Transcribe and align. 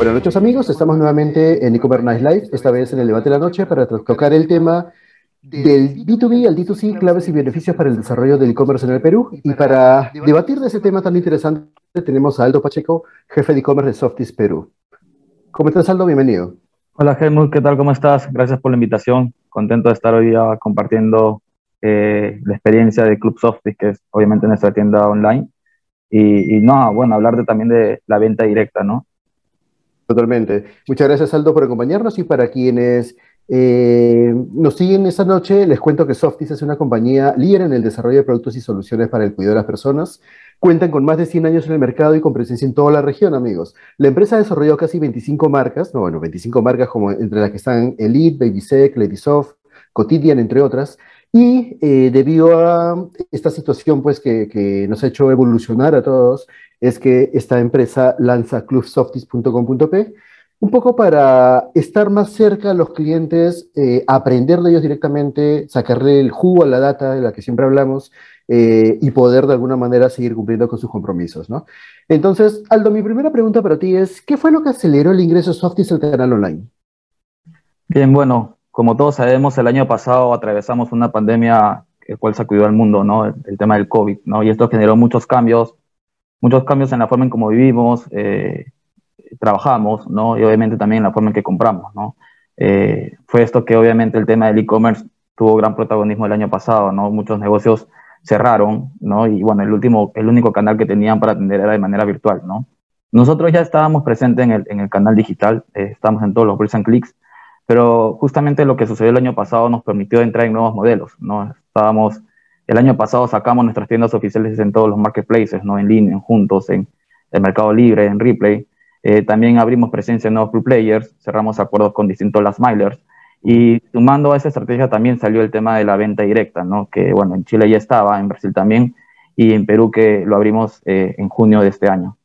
Buenas 0.00 0.14
noches 0.14 0.34
amigos, 0.34 0.70
estamos 0.70 0.96
nuevamente 0.96 1.66
en 1.66 1.74
e-commerce 1.74 2.20
Live, 2.20 2.48
esta 2.54 2.70
vez 2.70 2.90
en 2.94 3.00
el 3.00 3.08
debate 3.08 3.28
de 3.28 3.36
la 3.36 3.38
noche 3.38 3.66
para 3.66 3.86
tocar 3.86 4.32
el 4.32 4.48
tema 4.48 4.90
del 5.42 6.06
B2B 6.06 6.48
al 6.48 6.56
D2C, 6.56 6.98
claves 6.98 7.28
y 7.28 7.32
beneficios 7.32 7.76
para 7.76 7.90
el 7.90 7.98
desarrollo 7.98 8.38
del 8.38 8.52
e-commerce 8.52 8.86
en 8.86 8.92
el 8.92 9.02
Perú. 9.02 9.28
Y 9.30 9.52
para 9.52 10.10
debatir 10.24 10.58
de 10.58 10.68
ese 10.68 10.80
tema 10.80 11.02
tan 11.02 11.16
interesante 11.16 11.68
tenemos 12.02 12.40
a 12.40 12.44
Aldo 12.44 12.62
Pacheco, 12.62 13.04
jefe 13.28 13.52
de 13.52 13.58
e-commerce 13.58 13.88
de 13.88 13.92
Softis 13.92 14.32
Perú. 14.32 14.70
¿Cómo 15.50 15.68
estás 15.68 15.90
Aldo? 15.90 16.06
Bienvenido. 16.06 16.54
Hola 16.94 17.18
Helmut, 17.20 17.52
¿qué 17.52 17.60
tal? 17.60 17.76
¿Cómo 17.76 17.92
estás? 17.92 18.32
Gracias 18.32 18.58
por 18.58 18.70
la 18.70 18.76
invitación. 18.76 19.34
Contento 19.50 19.90
de 19.90 19.92
estar 19.92 20.14
hoy 20.14 20.30
día 20.30 20.56
compartiendo 20.58 21.42
eh, 21.82 22.40
la 22.44 22.54
experiencia 22.54 23.04
de 23.04 23.18
Club 23.18 23.38
Softis, 23.38 23.76
que 23.76 23.90
es 23.90 24.00
obviamente 24.12 24.46
nuestra 24.46 24.72
tienda 24.72 25.06
online. 25.06 25.50
Y, 26.08 26.56
y 26.56 26.60
no, 26.62 26.90
bueno, 26.94 27.16
hablar 27.16 27.36
de, 27.36 27.44
también 27.44 27.68
de 27.68 28.00
la 28.06 28.18
venta 28.18 28.44
directa, 28.44 28.82
¿no? 28.82 29.04
Totalmente. 30.10 30.64
Muchas 30.88 31.06
gracias, 31.06 31.32
Aldo, 31.34 31.54
por 31.54 31.62
acompañarnos 31.62 32.18
y 32.18 32.24
para 32.24 32.50
quienes 32.50 33.14
eh, 33.46 34.34
nos 34.52 34.74
siguen 34.74 35.06
esta 35.06 35.24
noche, 35.24 35.68
les 35.68 35.78
cuento 35.78 36.04
que 36.04 36.14
Softis 36.14 36.50
es 36.50 36.62
una 36.62 36.76
compañía 36.76 37.32
líder 37.36 37.60
en 37.60 37.72
el 37.74 37.84
desarrollo 37.84 38.16
de 38.16 38.24
productos 38.24 38.56
y 38.56 38.60
soluciones 38.60 39.06
para 39.06 39.22
el 39.22 39.36
cuidado 39.36 39.54
de 39.54 39.60
las 39.60 39.66
personas. 39.66 40.20
Cuentan 40.58 40.90
con 40.90 41.04
más 41.04 41.16
de 41.16 41.26
100 41.26 41.46
años 41.46 41.66
en 41.66 41.74
el 41.74 41.78
mercado 41.78 42.16
y 42.16 42.20
con 42.20 42.32
presencia 42.32 42.66
en 42.66 42.74
toda 42.74 42.90
la 42.90 43.02
región, 43.02 43.36
amigos. 43.36 43.76
La 43.98 44.08
empresa 44.08 44.34
ha 44.34 44.40
desarrollado 44.40 44.76
casi 44.76 44.98
25 44.98 45.48
marcas, 45.48 45.94
no, 45.94 46.00
bueno, 46.00 46.18
25 46.18 46.60
marcas 46.60 46.88
como 46.88 47.12
entre 47.12 47.38
las 47.38 47.52
que 47.52 47.58
están 47.58 47.94
Elite, 47.96 48.44
Babysec, 48.44 48.96
Ladysoft, 48.96 49.52
Cotidian, 49.92 50.40
entre 50.40 50.60
otras. 50.60 50.98
Y 51.32 51.78
eh, 51.80 52.10
debido 52.12 52.58
a 52.58 53.08
esta 53.30 53.50
situación 53.50 54.02
pues, 54.02 54.20
que, 54.20 54.86
nos 54.88 55.04
ha 55.04 55.06
hecho 55.06 55.30
evolucionar 55.30 55.94
a 55.94 56.02
todos, 56.02 56.46
es 56.80 56.98
que 56.98 57.30
esta 57.34 57.60
empresa 57.60 58.16
lanza 58.18 58.66
clubsoftis.com.p 58.66 60.14
un 60.62 60.70
poco 60.70 60.94
para 60.94 61.70
estar 61.74 62.10
más 62.10 62.32
cerca 62.32 62.70
a 62.70 62.74
los 62.74 62.90
clientes, 62.90 63.70
eh, 63.74 64.04
aprender 64.06 64.60
de 64.60 64.70
ellos 64.70 64.82
directamente, 64.82 65.66
sacarle 65.70 66.20
el 66.20 66.30
jugo 66.30 66.64
a 66.64 66.66
la 66.66 66.78
data 66.78 67.14
de 67.14 67.22
la 67.22 67.32
que 67.32 67.40
siempre 67.40 67.64
hablamos 67.64 68.12
eh, 68.46 68.98
y 69.00 69.10
poder 69.10 69.46
de 69.46 69.54
alguna 69.54 69.76
manera 69.76 70.10
seguir 70.10 70.34
cumpliendo 70.34 70.68
con 70.68 70.78
sus 70.78 70.90
compromisos. 70.90 71.48
¿no? 71.48 71.64
Entonces, 72.08 72.62
Aldo, 72.68 72.90
mi 72.90 73.02
primera 73.02 73.32
pregunta 73.32 73.62
para 73.62 73.78
ti 73.78 73.96
es, 73.96 74.20
¿qué 74.20 74.36
fue 74.36 74.52
lo 74.52 74.62
que 74.62 74.68
aceleró 74.68 75.12
el 75.12 75.20
ingreso 75.20 75.50
de 75.52 75.58
Softis 75.58 75.92
al 75.92 76.00
canal 76.00 76.34
online? 76.34 76.66
Bien, 77.88 78.12
bueno, 78.12 78.58
como 78.80 78.96
todos 78.96 79.16
sabemos, 79.16 79.58
el 79.58 79.66
año 79.66 79.86
pasado 79.86 80.32
atravesamos 80.32 80.90
una 80.90 81.12
pandemia 81.12 81.84
el 82.06 82.16
cual 82.16 82.34
sacudió 82.34 82.64
al 82.64 82.72
mundo, 82.72 83.04
¿no? 83.04 83.26
El, 83.26 83.58
tema 83.58 83.74
del 83.74 83.88
COVID, 83.88 84.20
¿no? 84.24 84.42
Y 84.42 84.48
esto 84.48 84.70
generó 84.70 84.96
muchos 84.96 85.26
cambios, 85.26 85.74
muchos 86.40 86.64
cambios 86.64 86.90
en 86.92 87.00
la 87.00 87.06
forma 87.06 87.24
en 87.24 87.30
cómo 87.30 87.48
vivimos, 87.48 88.08
eh, 88.10 88.72
trabajamos, 89.38 90.08
¿no? 90.08 90.38
Y 90.38 90.44
obviamente 90.44 90.78
también 90.78 91.00
en 91.00 91.02
la 91.02 91.12
forma 91.12 91.28
en 91.28 91.34
que 91.34 91.42
compramos, 91.42 91.94
¿no? 91.94 92.16
Eh, 92.56 93.18
fue 93.26 93.42
esto 93.42 93.66
que 93.66 93.76
obviamente 93.76 94.16
el 94.16 94.24
tema 94.24 94.46
del 94.46 94.60
e-commerce 94.60 95.04
tuvo 95.36 95.56
gran 95.56 95.76
protagonismo 95.76 96.24
el 96.24 96.32
año 96.32 96.48
pasado, 96.48 96.90
¿no? 96.90 97.10
Muchos 97.10 97.38
negocios 97.38 97.86
cerraron, 98.22 98.92
¿no? 98.98 99.26
Y 99.26 99.42
bueno, 99.42 99.62
el 99.62 99.74
último, 99.74 100.10
el 100.14 100.26
único 100.26 100.54
canal 100.54 100.78
que 100.78 100.86
tenían 100.86 101.20
para 101.20 101.32
atender 101.32 101.60
era 101.60 101.72
de 101.72 101.78
manera 101.78 102.06
virtual, 102.06 102.40
¿no? 102.46 102.64
Nosotros 103.12 103.52
ya 103.52 103.60
estábamos 103.60 104.04
presentes 104.04 104.42
en 104.42 104.52
el, 104.52 104.64
en 104.70 104.80
el 104.80 104.88
canal 104.88 105.14
digital, 105.14 105.64
eh, 105.74 105.90
estamos 105.92 106.22
en 106.22 106.32
todos 106.32 106.46
los 106.46 106.56
Bricks 106.56 106.74
and 106.76 106.86
Clicks, 106.86 107.14
pero 107.70 108.14
justamente 108.14 108.64
lo 108.64 108.76
que 108.76 108.84
sucedió 108.84 109.10
el 109.12 109.16
año 109.16 109.36
pasado 109.36 109.68
nos 109.68 109.84
permitió 109.84 110.22
entrar 110.22 110.44
en 110.44 110.52
nuevos 110.54 110.74
modelos, 110.74 111.12
¿no? 111.20 111.54
Estábamos, 111.68 112.20
el 112.66 112.76
año 112.76 112.96
pasado 112.96 113.28
sacamos 113.28 113.62
nuestras 113.64 113.86
tiendas 113.86 114.12
oficiales 114.12 114.58
en 114.58 114.72
todos 114.72 114.88
los 114.88 114.98
marketplaces, 114.98 115.62
¿no? 115.62 115.78
En 115.78 115.86
línea, 115.86 116.12
en 116.12 116.18
Juntos, 116.18 116.68
en 116.68 116.88
el 117.30 117.40
Mercado 117.40 117.72
Libre, 117.72 118.06
en 118.06 118.18
Replay. 118.18 118.66
Eh, 119.04 119.22
también 119.22 119.60
abrimos 119.60 119.90
presencia 119.90 120.26
en 120.26 120.34
nuevos 120.34 120.50
players, 120.64 121.14
cerramos 121.20 121.60
acuerdos 121.60 121.92
con 121.92 122.08
distintos 122.08 122.42
last 122.42 122.58
milers. 122.58 122.98
Y 123.40 123.80
sumando 123.92 124.32
a 124.32 124.36
esa 124.36 124.48
estrategia 124.48 124.90
también 124.90 125.20
salió 125.20 125.40
el 125.40 125.52
tema 125.52 125.78
de 125.78 125.84
la 125.84 125.96
venta 125.96 126.24
directa, 126.24 126.64
¿no? 126.64 126.88
Que 126.90 127.12
bueno, 127.12 127.36
en 127.36 127.44
Chile 127.44 127.70
ya 127.70 127.76
estaba, 127.76 128.18
en 128.18 128.26
Brasil 128.26 128.52
también, 128.52 128.96
y 129.36 129.52
en 129.52 129.64
Perú 129.64 129.92
que 129.92 130.24
lo 130.26 130.34
abrimos 130.34 130.82
eh, 130.86 131.14
en 131.18 131.28
junio 131.28 131.60
de 131.60 131.68
este 131.68 131.88
año. 131.88 132.16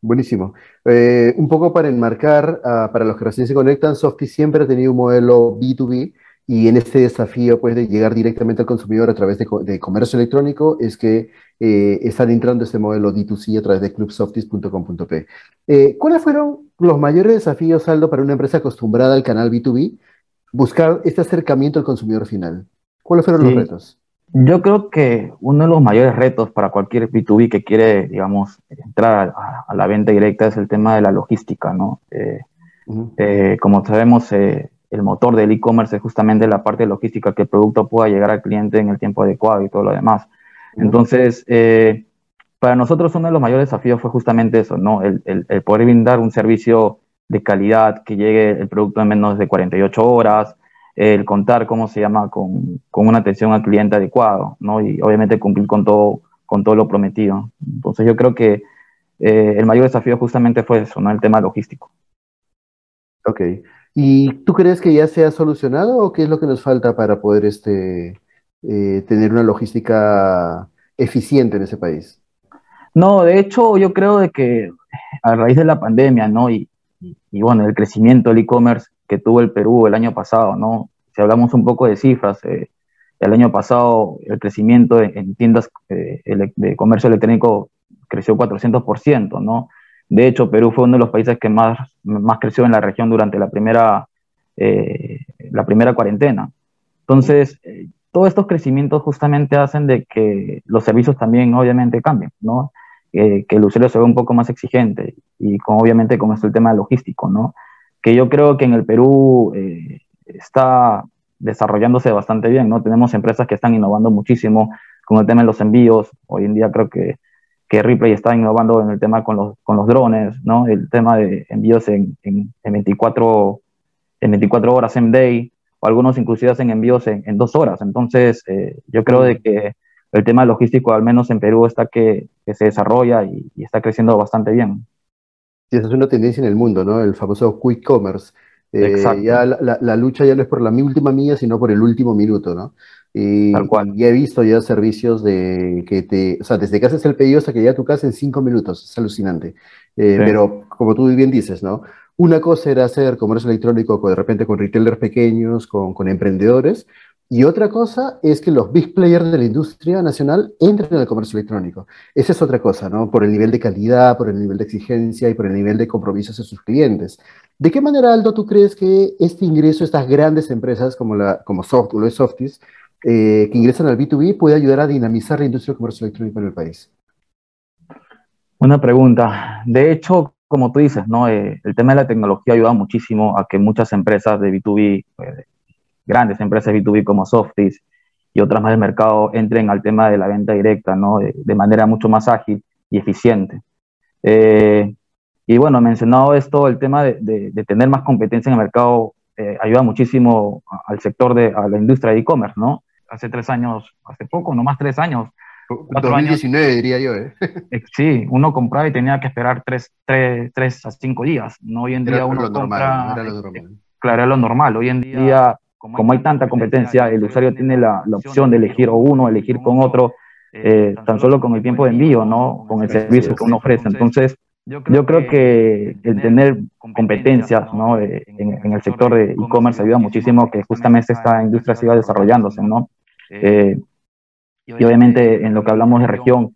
Buenísimo. 0.00 0.54
Eh, 0.84 1.34
un 1.36 1.48
poco 1.48 1.72
para 1.72 1.88
enmarcar, 1.88 2.60
uh, 2.64 2.92
para 2.92 3.04
los 3.04 3.16
que 3.16 3.24
recién 3.24 3.46
se 3.46 3.54
conectan, 3.54 3.96
Softy 3.96 4.26
siempre 4.26 4.64
ha 4.64 4.66
tenido 4.66 4.92
un 4.92 4.98
modelo 4.98 5.58
B2B 5.58 6.12
y 6.46 6.68
en 6.68 6.76
este 6.78 7.00
desafío 7.00 7.60
pues, 7.60 7.74
de 7.74 7.88
llegar 7.88 8.14
directamente 8.14 8.62
al 8.62 8.66
consumidor 8.66 9.10
a 9.10 9.14
través 9.14 9.38
de, 9.38 9.46
de 9.64 9.78
comercio 9.78 10.18
electrónico 10.18 10.78
es 10.80 10.96
que 10.96 11.30
eh, 11.60 11.98
están 12.02 12.30
entrando 12.30 12.64
este 12.64 12.78
modelo 12.78 13.12
D2C 13.12 13.58
a 13.58 13.62
través 13.62 13.80
de 13.82 13.92
clubsoftis.com.p. 13.92 15.26
Eh, 15.66 15.96
¿Cuáles 15.98 16.22
fueron 16.22 16.70
los 16.78 16.98
mayores 16.98 17.34
desafíos, 17.34 17.88
Aldo, 17.88 18.08
para 18.08 18.22
una 18.22 18.32
empresa 18.32 18.58
acostumbrada 18.58 19.14
al 19.14 19.22
canal 19.22 19.50
B2B? 19.50 19.98
Buscar 20.52 21.02
este 21.04 21.20
acercamiento 21.20 21.80
al 21.80 21.84
consumidor 21.84 22.26
final. 22.26 22.66
¿Cuáles 23.02 23.26
fueron 23.26 23.42
sí. 23.42 23.48
los 23.48 23.62
retos? 23.62 23.97
Yo 24.32 24.60
creo 24.60 24.90
que 24.90 25.32
uno 25.40 25.64
de 25.64 25.70
los 25.70 25.82
mayores 25.82 26.14
retos 26.14 26.50
para 26.50 26.70
cualquier 26.70 27.10
B2B 27.10 27.50
que 27.50 27.64
quiere, 27.64 28.08
digamos, 28.08 28.58
entrar 28.68 29.34
a, 29.36 29.64
a 29.66 29.74
la 29.74 29.86
venta 29.86 30.12
directa 30.12 30.46
es 30.46 30.56
el 30.56 30.68
tema 30.68 30.96
de 30.96 31.02
la 31.02 31.12
logística, 31.12 31.72
¿no? 31.72 32.00
Eh, 32.10 32.40
uh 32.86 32.94
-huh. 32.94 33.12
eh, 33.16 33.56
como 33.60 33.84
sabemos, 33.84 34.30
eh, 34.32 34.70
el 34.90 35.02
motor 35.02 35.34
del 35.36 35.52
e-commerce 35.52 35.96
es 35.96 36.02
justamente 36.02 36.46
la 36.46 36.62
parte 36.62 36.86
logística, 36.86 37.32
que 37.32 37.42
el 37.42 37.48
producto 37.48 37.88
pueda 37.88 38.08
llegar 38.08 38.30
al 38.30 38.42
cliente 38.42 38.78
en 38.78 38.88
el 38.90 38.98
tiempo 38.98 39.22
adecuado 39.22 39.62
y 39.62 39.68
todo 39.70 39.82
lo 39.84 39.92
demás. 39.92 40.26
Uh 40.26 40.80
-huh. 40.80 40.84
Entonces, 40.84 41.44
eh, 41.46 42.04
para 42.58 42.76
nosotros 42.76 43.14
uno 43.14 43.28
de 43.28 43.32
los 43.32 43.40
mayores 43.40 43.66
desafíos 43.68 44.00
fue 44.00 44.10
justamente 44.10 44.60
eso, 44.60 44.76
¿no? 44.76 45.02
El, 45.02 45.22
el, 45.24 45.46
el, 45.48 45.62
poder 45.62 45.84
brindar 45.84 46.18
un 46.18 46.30
servicio 46.30 46.98
de 47.28 47.42
calidad, 47.42 48.02
que 48.04 48.16
llegue 48.16 48.50
el 48.50 48.68
producto 48.68 49.00
en 49.00 49.08
menos 49.08 49.38
de 49.38 49.46
48 49.46 50.02
horas, 50.02 50.56
el 50.98 51.24
contar, 51.24 51.66
¿cómo 51.66 51.86
se 51.86 52.00
llama?, 52.00 52.28
con, 52.28 52.80
con, 52.90 53.06
una 53.06 53.18
atención 53.18 53.52
al 53.52 53.62
cliente 53.62 53.94
adecuado, 53.94 54.56
¿no? 54.58 54.80
Y 54.80 55.00
obviamente 55.00 55.38
cumplir 55.38 55.68
con 55.68 55.84
todo, 55.84 56.22
con 56.44 56.64
todo 56.64 56.74
lo 56.74 56.88
prometido. 56.88 57.52
Entonces 57.64 58.04
yo 58.04 58.16
creo 58.16 58.34
que 58.34 58.64
eh, 59.20 59.54
el 59.56 59.64
mayor 59.64 59.84
desafío 59.84 60.18
justamente 60.18 60.64
fue 60.64 60.80
eso, 60.80 61.00
¿no? 61.00 61.12
El 61.12 61.20
tema 61.20 61.40
logístico. 61.40 61.92
Ok. 63.24 63.40
¿Y 63.94 64.32
tú 64.44 64.54
crees 64.54 64.80
que 64.80 64.92
ya 64.92 65.06
se 65.06 65.24
ha 65.24 65.30
solucionado 65.30 65.98
o 65.98 66.12
qué 66.12 66.24
es 66.24 66.28
lo 66.28 66.40
que 66.40 66.46
nos 66.46 66.62
falta 66.62 66.96
para 66.96 67.20
poder 67.20 67.44
este, 67.44 68.20
eh, 68.62 69.04
tener 69.06 69.30
una 69.30 69.44
logística 69.44 70.68
eficiente 70.96 71.58
en 71.58 71.62
ese 71.62 71.76
país? 71.76 72.20
No, 72.92 73.22
de 73.22 73.38
hecho 73.38 73.76
yo 73.76 73.92
creo 73.92 74.18
de 74.18 74.30
que 74.30 74.72
a 75.22 75.36
raíz 75.36 75.56
de 75.56 75.64
la 75.64 75.78
pandemia, 75.78 76.26
¿no? 76.26 76.50
Y, 76.50 76.68
y, 77.00 77.16
y 77.30 77.40
bueno, 77.40 77.64
el 77.66 77.74
crecimiento 77.74 78.30
del 78.30 78.38
e-commerce, 78.38 78.88
que 79.08 79.18
tuvo 79.18 79.40
el 79.40 79.50
Perú 79.50 79.86
el 79.86 79.94
año 79.94 80.12
pasado, 80.12 80.56
¿no? 80.56 80.90
Si 81.14 81.22
hablamos 81.22 81.54
un 81.54 81.64
poco 81.64 81.86
de 81.86 81.96
cifras, 81.96 82.44
eh, 82.44 82.70
el 83.20 83.32
año 83.32 83.50
pasado 83.50 84.18
el 84.26 84.38
crecimiento 84.38 85.02
en, 85.02 85.16
en 85.16 85.34
tiendas 85.34 85.68
eh, 85.88 86.22
de 86.24 86.76
comercio 86.76 87.08
electrónico 87.08 87.70
creció 88.06 88.36
400%, 88.36 89.40
¿no? 89.42 89.68
De 90.08 90.26
hecho, 90.26 90.50
Perú 90.50 90.72
fue 90.72 90.84
uno 90.84 90.94
de 90.94 91.00
los 91.00 91.10
países 91.10 91.38
que 91.38 91.48
más, 91.48 91.78
más 92.02 92.38
creció 92.38 92.64
en 92.64 92.72
la 92.72 92.80
región 92.80 93.10
durante 93.10 93.38
la 93.38 93.50
primera, 93.50 94.08
eh, 94.56 95.20
la 95.50 95.66
primera 95.66 95.94
cuarentena. 95.94 96.50
Entonces, 97.00 97.58
eh, 97.62 97.88
todos 98.10 98.28
estos 98.28 98.46
crecimientos 98.46 99.02
justamente 99.02 99.56
hacen 99.56 99.86
de 99.86 100.04
que 100.04 100.62
los 100.64 100.84
servicios 100.84 101.18
también 101.18 101.52
obviamente 101.54 102.00
cambien, 102.00 102.30
¿no? 102.40 102.72
que 103.10 103.46
el 103.48 103.64
usuario 103.64 103.88
se 103.88 103.98
vea 103.98 104.04
un 104.04 104.14
poco 104.14 104.34
más 104.34 104.50
exigente 104.50 105.14
y 105.38 105.56
con, 105.58 105.80
obviamente 105.80 106.18
con 106.18 106.32
esto 106.32 106.46
el 106.46 106.52
tema 106.52 106.74
logístico, 106.74 107.28
¿no? 107.28 107.54
Que 108.02 108.14
yo 108.14 108.28
creo 108.28 108.56
que 108.56 108.64
en 108.64 108.74
el 108.74 108.84
Perú 108.84 109.52
eh, 109.54 110.00
está 110.26 111.04
desarrollándose 111.38 112.10
bastante 112.12 112.48
bien, 112.48 112.68
¿no? 112.68 112.82
Tenemos 112.82 113.14
empresas 113.14 113.46
que 113.46 113.54
están 113.54 113.74
innovando 113.74 114.10
muchísimo, 114.10 114.70
con 115.04 115.18
el 115.18 115.26
tema 115.26 115.42
de 115.42 115.46
los 115.46 115.60
envíos. 115.60 116.10
Hoy 116.26 116.44
en 116.44 116.54
día 116.54 116.70
creo 116.70 116.88
que, 116.88 117.16
que 117.68 117.82
Ripley 117.82 118.12
está 118.12 118.34
innovando 118.34 118.80
en 118.80 118.90
el 118.90 119.00
tema 119.00 119.24
con 119.24 119.36
los, 119.36 119.54
con 119.62 119.76
los 119.76 119.86
drones, 119.86 120.36
¿no? 120.44 120.66
El 120.66 120.90
tema 120.90 121.16
de 121.16 121.46
envíos 121.48 121.88
en, 121.88 122.16
en, 122.22 122.52
24, 122.64 123.60
en 124.20 124.30
24 124.32 124.74
horas 124.74 124.96
en 124.96 125.12
day, 125.12 125.52
o 125.80 125.86
algunos 125.86 126.18
inclusive 126.18 126.50
hacen 126.50 126.70
envíos 126.70 127.06
en, 127.06 127.22
en 127.26 127.38
dos 127.38 127.54
horas. 127.54 127.80
Entonces, 127.82 128.42
eh, 128.46 128.78
yo 128.88 129.04
creo 129.04 129.22
de 129.22 129.40
que 129.40 129.72
el 130.12 130.24
tema 130.24 130.44
logístico, 130.44 130.92
al 130.92 131.02
menos 131.02 131.30
en 131.30 131.40
Perú, 131.40 131.66
está 131.66 131.86
que, 131.86 132.28
se 132.46 132.64
desarrolla 132.64 133.24
y, 133.24 133.50
está 133.56 133.80
creciendo 133.80 134.16
bastante 134.16 134.52
bien. 134.52 134.86
Y 135.70 135.76
esa 135.76 135.88
es 135.88 135.92
una 135.92 136.08
tendencia 136.08 136.40
en 136.40 136.48
el 136.48 136.54
mundo, 136.54 136.84
¿no? 136.84 137.02
El 137.02 137.14
famoso 137.14 137.60
quick 137.60 137.84
commerce. 137.84 138.32
Eh, 138.72 139.02
ya 139.22 139.46
la, 139.46 139.78
la, 139.80 139.96
lucha 139.96 140.26
ya 140.26 140.34
no 140.34 140.42
es 140.42 140.48
por 140.48 140.60
la 140.60 140.70
última 140.70 141.10
milla, 141.10 141.38
sino 141.38 141.58
por 141.58 141.70
el 141.70 141.80
último 141.80 142.14
minuto, 142.14 142.54
¿no? 142.54 142.74
Y, 143.14 143.52
Tal 143.52 143.66
cual. 143.66 143.94
he 143.96 144.12
visto 144.12 144.42
ya 144.42 144.60
servicios 144.60 145.24
de 145.24 145.84
que 145.88 146.02
te, 146.02 146.38
o 146.40 146.44
sea, 146.44 146.58
desde 146.58 146.78
que 146.78 146.86
haces 146.86 147.04
el 147.06 147.16
pedido 147.16 147.38
hasta 147.38 147.52
que 147.52 147.60
llega 147.60 147.72
a 147.72 147.76
tu 147.76 147.84
casa 147.84 148.06
en 148.06 148.12
cinco 148.12 148.42
minutos, 148.42 148.84
es 148.84 148.98
alucinante. 148.98 149.54
Eh, 149.96 150.16
pero 150.18 150.64
como 150.68 150.94
tú 150.94 151.06
bien 151.08 151.30
dices, 151.30 151.62
¿no? 151.62 151.82
Una 152.16 152.40
cosa 152.40 152.70
era 152.70 152.84
hacer 152.84 153.16
comercio 153.16 153.48
electrónico 153.48 154.06
de 154.08 154.14
repente 154.14 154.44
con 154.44 154.58
retailers 154.58 154.98
pequeños, 154.98 155.66
con, 155.66 155.94
con 155.94 156.08
emprendedores, 156.08 156.86
y 157.30 157.44
otra 157.44 157.68
cosa 157.68 158.18
es 158.22 158.40
que 158.40 158.50
los 158.50 158.72
big 158.72 158.94
players 158.94 159.30
de 159.30 159.36
la 159.36 159.44
industria 159.44 160.02
nacional 160.02 160.54
entren 160.60 160.94
en 160.94 161.00
el 161.00 161.06
comercio 161.06 161.38
electrónico. 161.38 161.86
Esa 162.14 162.32
es 162.32 162.40
otra 162.40 162.58
cosa, 162.60 162.88
¿no? 162.88 163.10
Por 163.10 163.22
el 163.22 163.30
nivel 163.30 163.50
de 163.50 163.60
calidad, 163.60 164.16
por 164.16 164.30
el 164.30 164.38
nivel 164.40 164.56
de 164.56 164.64
exigencia 164.64 165.28
y 165.28 165.34
por 165.34 165.46
el 165.46 165.54
nivel 165.54 165.76
de 165.76 165.86
compromisos 165.86 166.38
de 166.38 166.44
sus 166.44 166.62
clientes. 166.62 167.18
¿De 167.58 167.70
qué 167.70 167.82
manera, 167.82 168.14
Aldo, 168.14 168.32
tú 168.32 168.46
crees 168.46 168.74
que 168.74 169.14
este 169.20 169.44
ingreso, 169.44 169.84
estas 169.84 170.08
grandes 170.08 170.50
empresas 170.50 170.96
como, 170.96 171.16
la, 171.16 171.42
como 171.44 171.62
Soft, 171.62 171.92
o 171.92 172.10
Softies, 172.10 172.60
eh, 173.04 173.50
que 173.52 173.58
ingresan 173.58 173.88
al 173.88 173.98
B2B, 173.98 174.38
puede 174.38 174.56
ayudar 174.56 174.80
a 174.80 174.86
dinamizar 174.86 175.38
la 175.38 175.46
industria 175.46 175.72
del 175.74 175.78
comercio 175.78 176.06
electrónico 176.06 176.40
en 176.40 176.46
el 176.46 176.52
país? 176.54 176.90
Buena 178.58 178.80
pregunta. 178.80 179.62
De 179.66 179.92
hecho, 179.92 180.34
como 180.48 180.72
tú 180.72 180.80
dices, 180.80 181.06
¿no? 181.06 181.28
Eh, 181.28 181.60
el 181.62 181.74
tema 181.74 181.92
de 181.92 182.02
la 182.02 182.06
tecnología 182.06 182.54
ayuda 182.54 182.72
muchísimo 182.72 183.38
a 183.38 183.46
que 183.46 183.58
muchas 183.58 183.92
empresas 183.92 184.40
de 184.40 184.50
B2B, 184.50 185.04
pues, 185.14 185.46
grandes 186.08 186.40
empresas 186.40 186.74
B2B 186.74 187.04
como 187.04 187.26
Softies 187.26 187.80
y 188.34 188.40
otras 188.40 188.62
más 188.62 188.72
del 188.72 188.80
mercado 188.80 189.30
entren 189.34 189.70
al 189.70 189.82
tema 189.82 190.10
de 190.10 190.18
la 190.18 190.26
venta 190.26 190.54
directa, 190.54 190.96
¿no? 190.96 191.18
De, 191.18 191.54
manera 191.54 191.86
mucho 191.86 192.08
más 192.08 192.26
ágil 192.28 192.62
y 192.90 192.98
eficiente. 192.98 193.60
Eh, 194.22 194.94
y 195.46 195.58
bueno, 195.58 195.80
mencionado 195.80 196.34
esto, 196.34 196.68
el 196.68 196.78
tema 196.78 197.04
de, 197.04 197.18
de, 197.52 197.64
tener 197.64 197.88
más 197.88 198.02
competencia 198.02 198.50
en 198.50 198.54
el 198.54 198.64
mercado 198.64 199.14
eh, 199.36 199.56
ayuda 199.60 199.82
muchísimo 199.82 200.62
al 200.86 201.00
sector 201.00 201.34
de 201.34 201.52
a 201.54 201.68
la 201.68 201.78
industria 201.78 202.12
de 202.12 202.20
e-commerce, 202.20 202.54
¿no? 202.56 202.82
Hace 203.08 203.28
tres 203.28 203.48
años, 203.48 203.84
hace 204.04 204.26
poco, 204.26 204.54
no 204.54 204.62
más 204.62 204.76
tres 204.78 204.98
años. 204.98 205.30
2019 205.68 206.64
años, 206.64 206.76
diría 206.76 206.98
yo, 206.98 207.14
¿eh? 207.70 207.82
Sí, 207.94 208.26
uno 208.30 208.52
compraba 208.52 208.88
y 208.88 208.92
tenía 208.92 209.20
que 209.20 209.28
esperar 209.28 209.62
tres, 209.64 209.92
tres, 210.04 210.50
tres 210.54 210.84
a 210.86 210.90
cinco 210.90 211.24
días. 211.24 211.56
No 211.60 211.82
hoy 211.82 211.94
en 211.94 212.04
día 212.04 212.24
uno 212.24 212.50
compra. 212.52 213.12
era 213.14 213.24
lo 213.24 213.42
normal. 213.42 213.70
Claro, 213.98 214.16
era 214.16 214.26
lo 214.26 214.36
normal. 214.36 214.76
Hoy 214.76 214.88
en 214.88 215.00
día 215.00 215.58
como 215.78 216.12
hay 216.12 216.18
tanta 216.18 216.48
competencia, 216.48 217.08
el 217.08 217.24
usuario 217.24 217.54
tiene 217.54 217.76
la, 217.76 218.02
la 218.06 218.16
opción 218.16 218.50
de 218.50 218.56
elegir 218.56 218.88
o 218.88 218.96
uno, 218.96 219.28
elegir 219.28 219.60
con 219.62 219.80
otro, 219.80 220.14
eh, 220.52 220.94
tan 221.06 221.20
solo 221.20 221.40
con 221.40 221.54
el 221.54 221.62
tiempo 221.62 221.84
de 221.84 221.90
envío, 221.90 222.24
¿no? 222.24 222.66
Con 222.68 222.82
el 222.82 222.90
servicio 222.90 223.34
que 223.34 223.44
uno 223.44 223.56
ofrece. 223.56 223.88
Entonces, 223.88 224.36
yo 224.66 225.06
creo 225.06 225.26
que 225.26 225.96
el 226.02 226.20
tener 226.20 226.58
competencias 226.76 227.72
¿no? 227.72 227.98
Eh, 227.98 228.22
en, 228.26 228.72
el 228.72 228.82
sector 228.82 229.14
de 229.14 229.32
e-commerce 229.32 229.82
ayuda 229.82 229.98
muchísimo 229.98 230.50
que 230.50 230.62
justamente 230.62 231.14
esta 231.14 231.42
industria 231.42 231.74
siga 231.74 231.96
desarrollándose, 231.96 232.62
¿no? 232.62 232.90
Eh, 233.30 233.78
y 234.66 234.84
obviamente 234.84 235.46
en 235.46 235.54
lo 235.54 235.64
que 235.64 235.70
hablamos 235.70 236.00
de 236.02 236.06
región, 236.06 236.54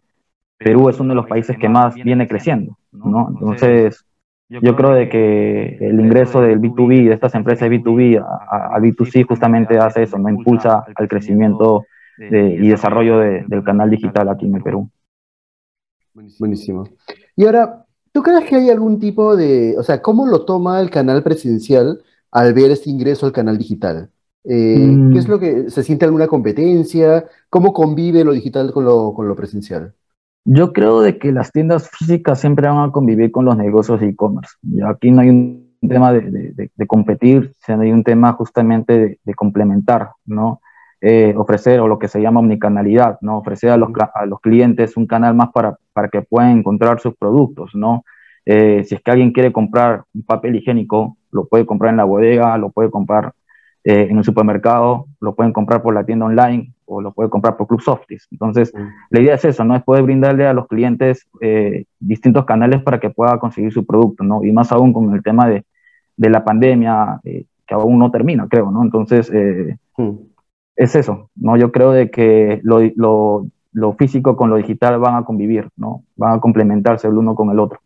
Perú 0.58 0.90
es 0.90 1.00
uno 1.00 1.10
de 1.10 1.16
los 1.16 1.26
países 1.26 1.56
que 1.56 1.68
más 1.68 1.94
viene 1.94 2.28
creciendo, 2.28 2.76
¿no? 2.92 3.28
Entonces, 3.30 4.04
yo 4.60 4.76
creo 4.76 4.90
de 4.92 5.08
que 5.08 5.78
el 5.80 6.00
ingreso 6.00 6.40
del 6.42 6.60
B2B, 6.60 7.08
de 7.08 7.14
estas 7.14 7.34
empresas 7.34 7.70
de 7.70 7.80
B2B 7.80 8.22
al 8.22 8.82
B2C 8.82 9.26
justamente 9.26 9.78
hace 9.78 10.02
eso, 10.02 10.18
no 10.18 10.28
impulsa 10.28 10.84
al 10.94 11.08
crecimiento 11.08 11.86
y 12.18 12.68
desarrollo 12.68 13.18
del 13.18 13.64
canal 13.64 13.90
digital 13.90 14.28
aquí 14.28 14.46
en 14.46 14.56
el 14.56 14.62
Perú. 14.62 14.90
Buenísimo. 16.38 16.84
Y 17.36 17.46
ahora, 17.46 17.86
¿tú 18.12 18.22
crees 18.22 18.44
que 18.44 18.56
hay 18.56 18.70
algún 18.70 18.98
tipo 18.98 19.36
de, 19.36 19.74
o 19.78 19.82
sea, 19.82 20.02
cómo 20.02 20.26
lo 20.26 20.44
toma 20.44 20.80
el 20.80 20.90
canal 20.90 21.22
presidencial 21.22 22.02
al 22.30 22.52
ver 22.52 22.70
este 22.70 22.90
ingreso 22.90 23.26
al 23.26 23.32
canal 23.32 23.56
digital? 23.56 24.10
Eh, 24.44 24.96
¿Qué 25.12 25.18
es 25.18 25.28
mm. 25.28 25.30
lo 25.30 25.38
que 25.38 25.70
se 25.70 25.82
siente 25.82 26.04
alguna 26.04 26.26
competencia? 26.26 27.24
¿Cómo 27.48 27.72
convive 27.72 28.24
lo 28.24 28.32
digital 28.32 28.72
con 28.72 28.84
lo, 28.84 29.14
con 29.14 29.28
lo 29.28 29.36
presencial? 29.36 29.94
Yo 30.44 30.72
creo 30.72 31.00
de 31.00 31.18
que 31.18 31.30
las 31.30 31.52
tiendas 31.52 31.88
físicas 31.88 32.40
siempre 32.40 32.66
van 32.68 32.88
a 32.88 32.92
convivir 32.92 33.30
con 33.30 33.44
los 33.44 33.56
negocios 33.56 34.00
de 34.00 34.08
e-commerce. 34.08 34.56
Aquí 34.86 35.10
no 35.10 35.20
hay 35.20 35.30
un 35.30 35.88
tema 35.88 36.12
de, 36.12 36.70
de, 36.74 36.86
competir, 36.86 37.52
sino 37.64 37.82
hay 37.82 37.92
un 37.92 38.02
tema 38.02 38.32
justamente 38.32 39.20
de, 39.22 39.34
complementar, 39.34 40.10
¿no? 40.26 40.60
Eh, 41.00 41.34
ofrecer 41.36 41.80
o 41.80 41.88
lo 41.88 41.98
que 41.98 42.08
se 42.08 42.20
llama 42.20 42.40
omnicanalidad, 42.40 43.18
¿no? 43.20 43.38
Ofrecer 43.38 43.70
a 43.70 43.76
los, 43.76 43.90
a 44.14 44.26
los 44.26 44.40
clientes 44.40 44.96
un 44.96 45.06
canal 45.06 45.34
más 45.34 45.50
para, 45.52 45.76
para 45.92 46.08
que 46.08 46.22
puedan 46.22 46.58
encontrar 46.58 47.00
sus 47.00 47.16
productos, 47.16 47.74
¿no? 47.74 48.04
Eh, 48.44 48.84
si 48.84 48.96
es 48.96 49.02
que 49.02 49.10
alguien 49.10 49.32
quiere 49.32 49.52
comprar 49.52 50.04
un 50.14 50.24
papel 50.24 50.56
higiénico, 50.56 51.16
lo 51.30 51.46
puede 51.46 51.66
comprar 51.66 51.90
en 51.90 51.98
la 51.98 52.04
bodega, 52.04 52.58
lo 52.58 52.70
puede 52.70 52.90
comprar 52.90 53.32
eh, 53.84 54.08
en 54.10 54.18
el 54.18 54.24
supermercado, 54.24 55.06
lo 55.20 55.34
pueden 55.34 55.52
comprar 55.52 55.82
por 55.82 55.94
la 55.94 56.04
tienda 56.04 56.26
online 56.26 56.71
o 56.86 57.00
lo 57.00 57.12
puede 57.12 57.30
comprar 57.30 57.56
por 57.56 57.66
Club 57.66 57.80
Softies. 57.80 58.28
Entonces, 58.30 58.72
mm. 58.74 58.88
la 59.10 59.20
idea 59.20 59.34
es 59.34 59.44
eso, 59.44 59.64
¿no? 59.64 59.76
Es 59.76 59.82
poder 59.82 60.02
brindarle 60.02 60.46
a 60.46 60.52
los 60.52 60.66
clientes 60.68 61.26
eh, 61.40 61.84
distintos 61.98 62.44
canales 62.44 62.82
para 62.82 63.00
que 63.00 63.10
pueda 63.10 63.38
conseguir 63.38 63.72
su 63.72 63.86
producto, 63.86 64.24
¿no? 64.24 64.44
Y 64.44 64.52
más 64.52 64.72
aún 64.72 64.92
con 64.92 65.14
el 65.14 65.22
tema 65.22 65.48
de, 65.48 65.64
de 66.16 66.30
la 66.30 66.44
pandemia, 66.44 67.20
eh, 67.24 67.44
que 67.66 67.74
aún 67.74 67.98
no 67.98 68.10
termina, 68.10 68.46
creo, 68.48 68.70
¿no? 68.70 68.82
Entonces, 68.82 69.32
mm. 69.96 70.10
es 70.76 70.94
eso, 70.94 71.30
¿no? 71.36 71.56
Yo 71.56 71.72
creo 71.72 71.92
de 71.92 72.10
que 72.10 72.60
lo, 72.62 72.80
lo, 72.96 73.46
lo, 73.72 73.92
físico 73.94 74.36
con 74.36 74.50
lo 74.50 74.56
digital 74.56 74.98
van 74.98 75.16
a 75.16 75.24
convivir, 75.24 75.68
¿no? 75.76 76.04
Van 76.16 76.34
a 76.34 76.40
complementarse 76.40 77.08
el 77.08 77.14
uno 77.14 77.34
con 77.34 77.50
el 77.50 77.58
otro. 77.58 77.80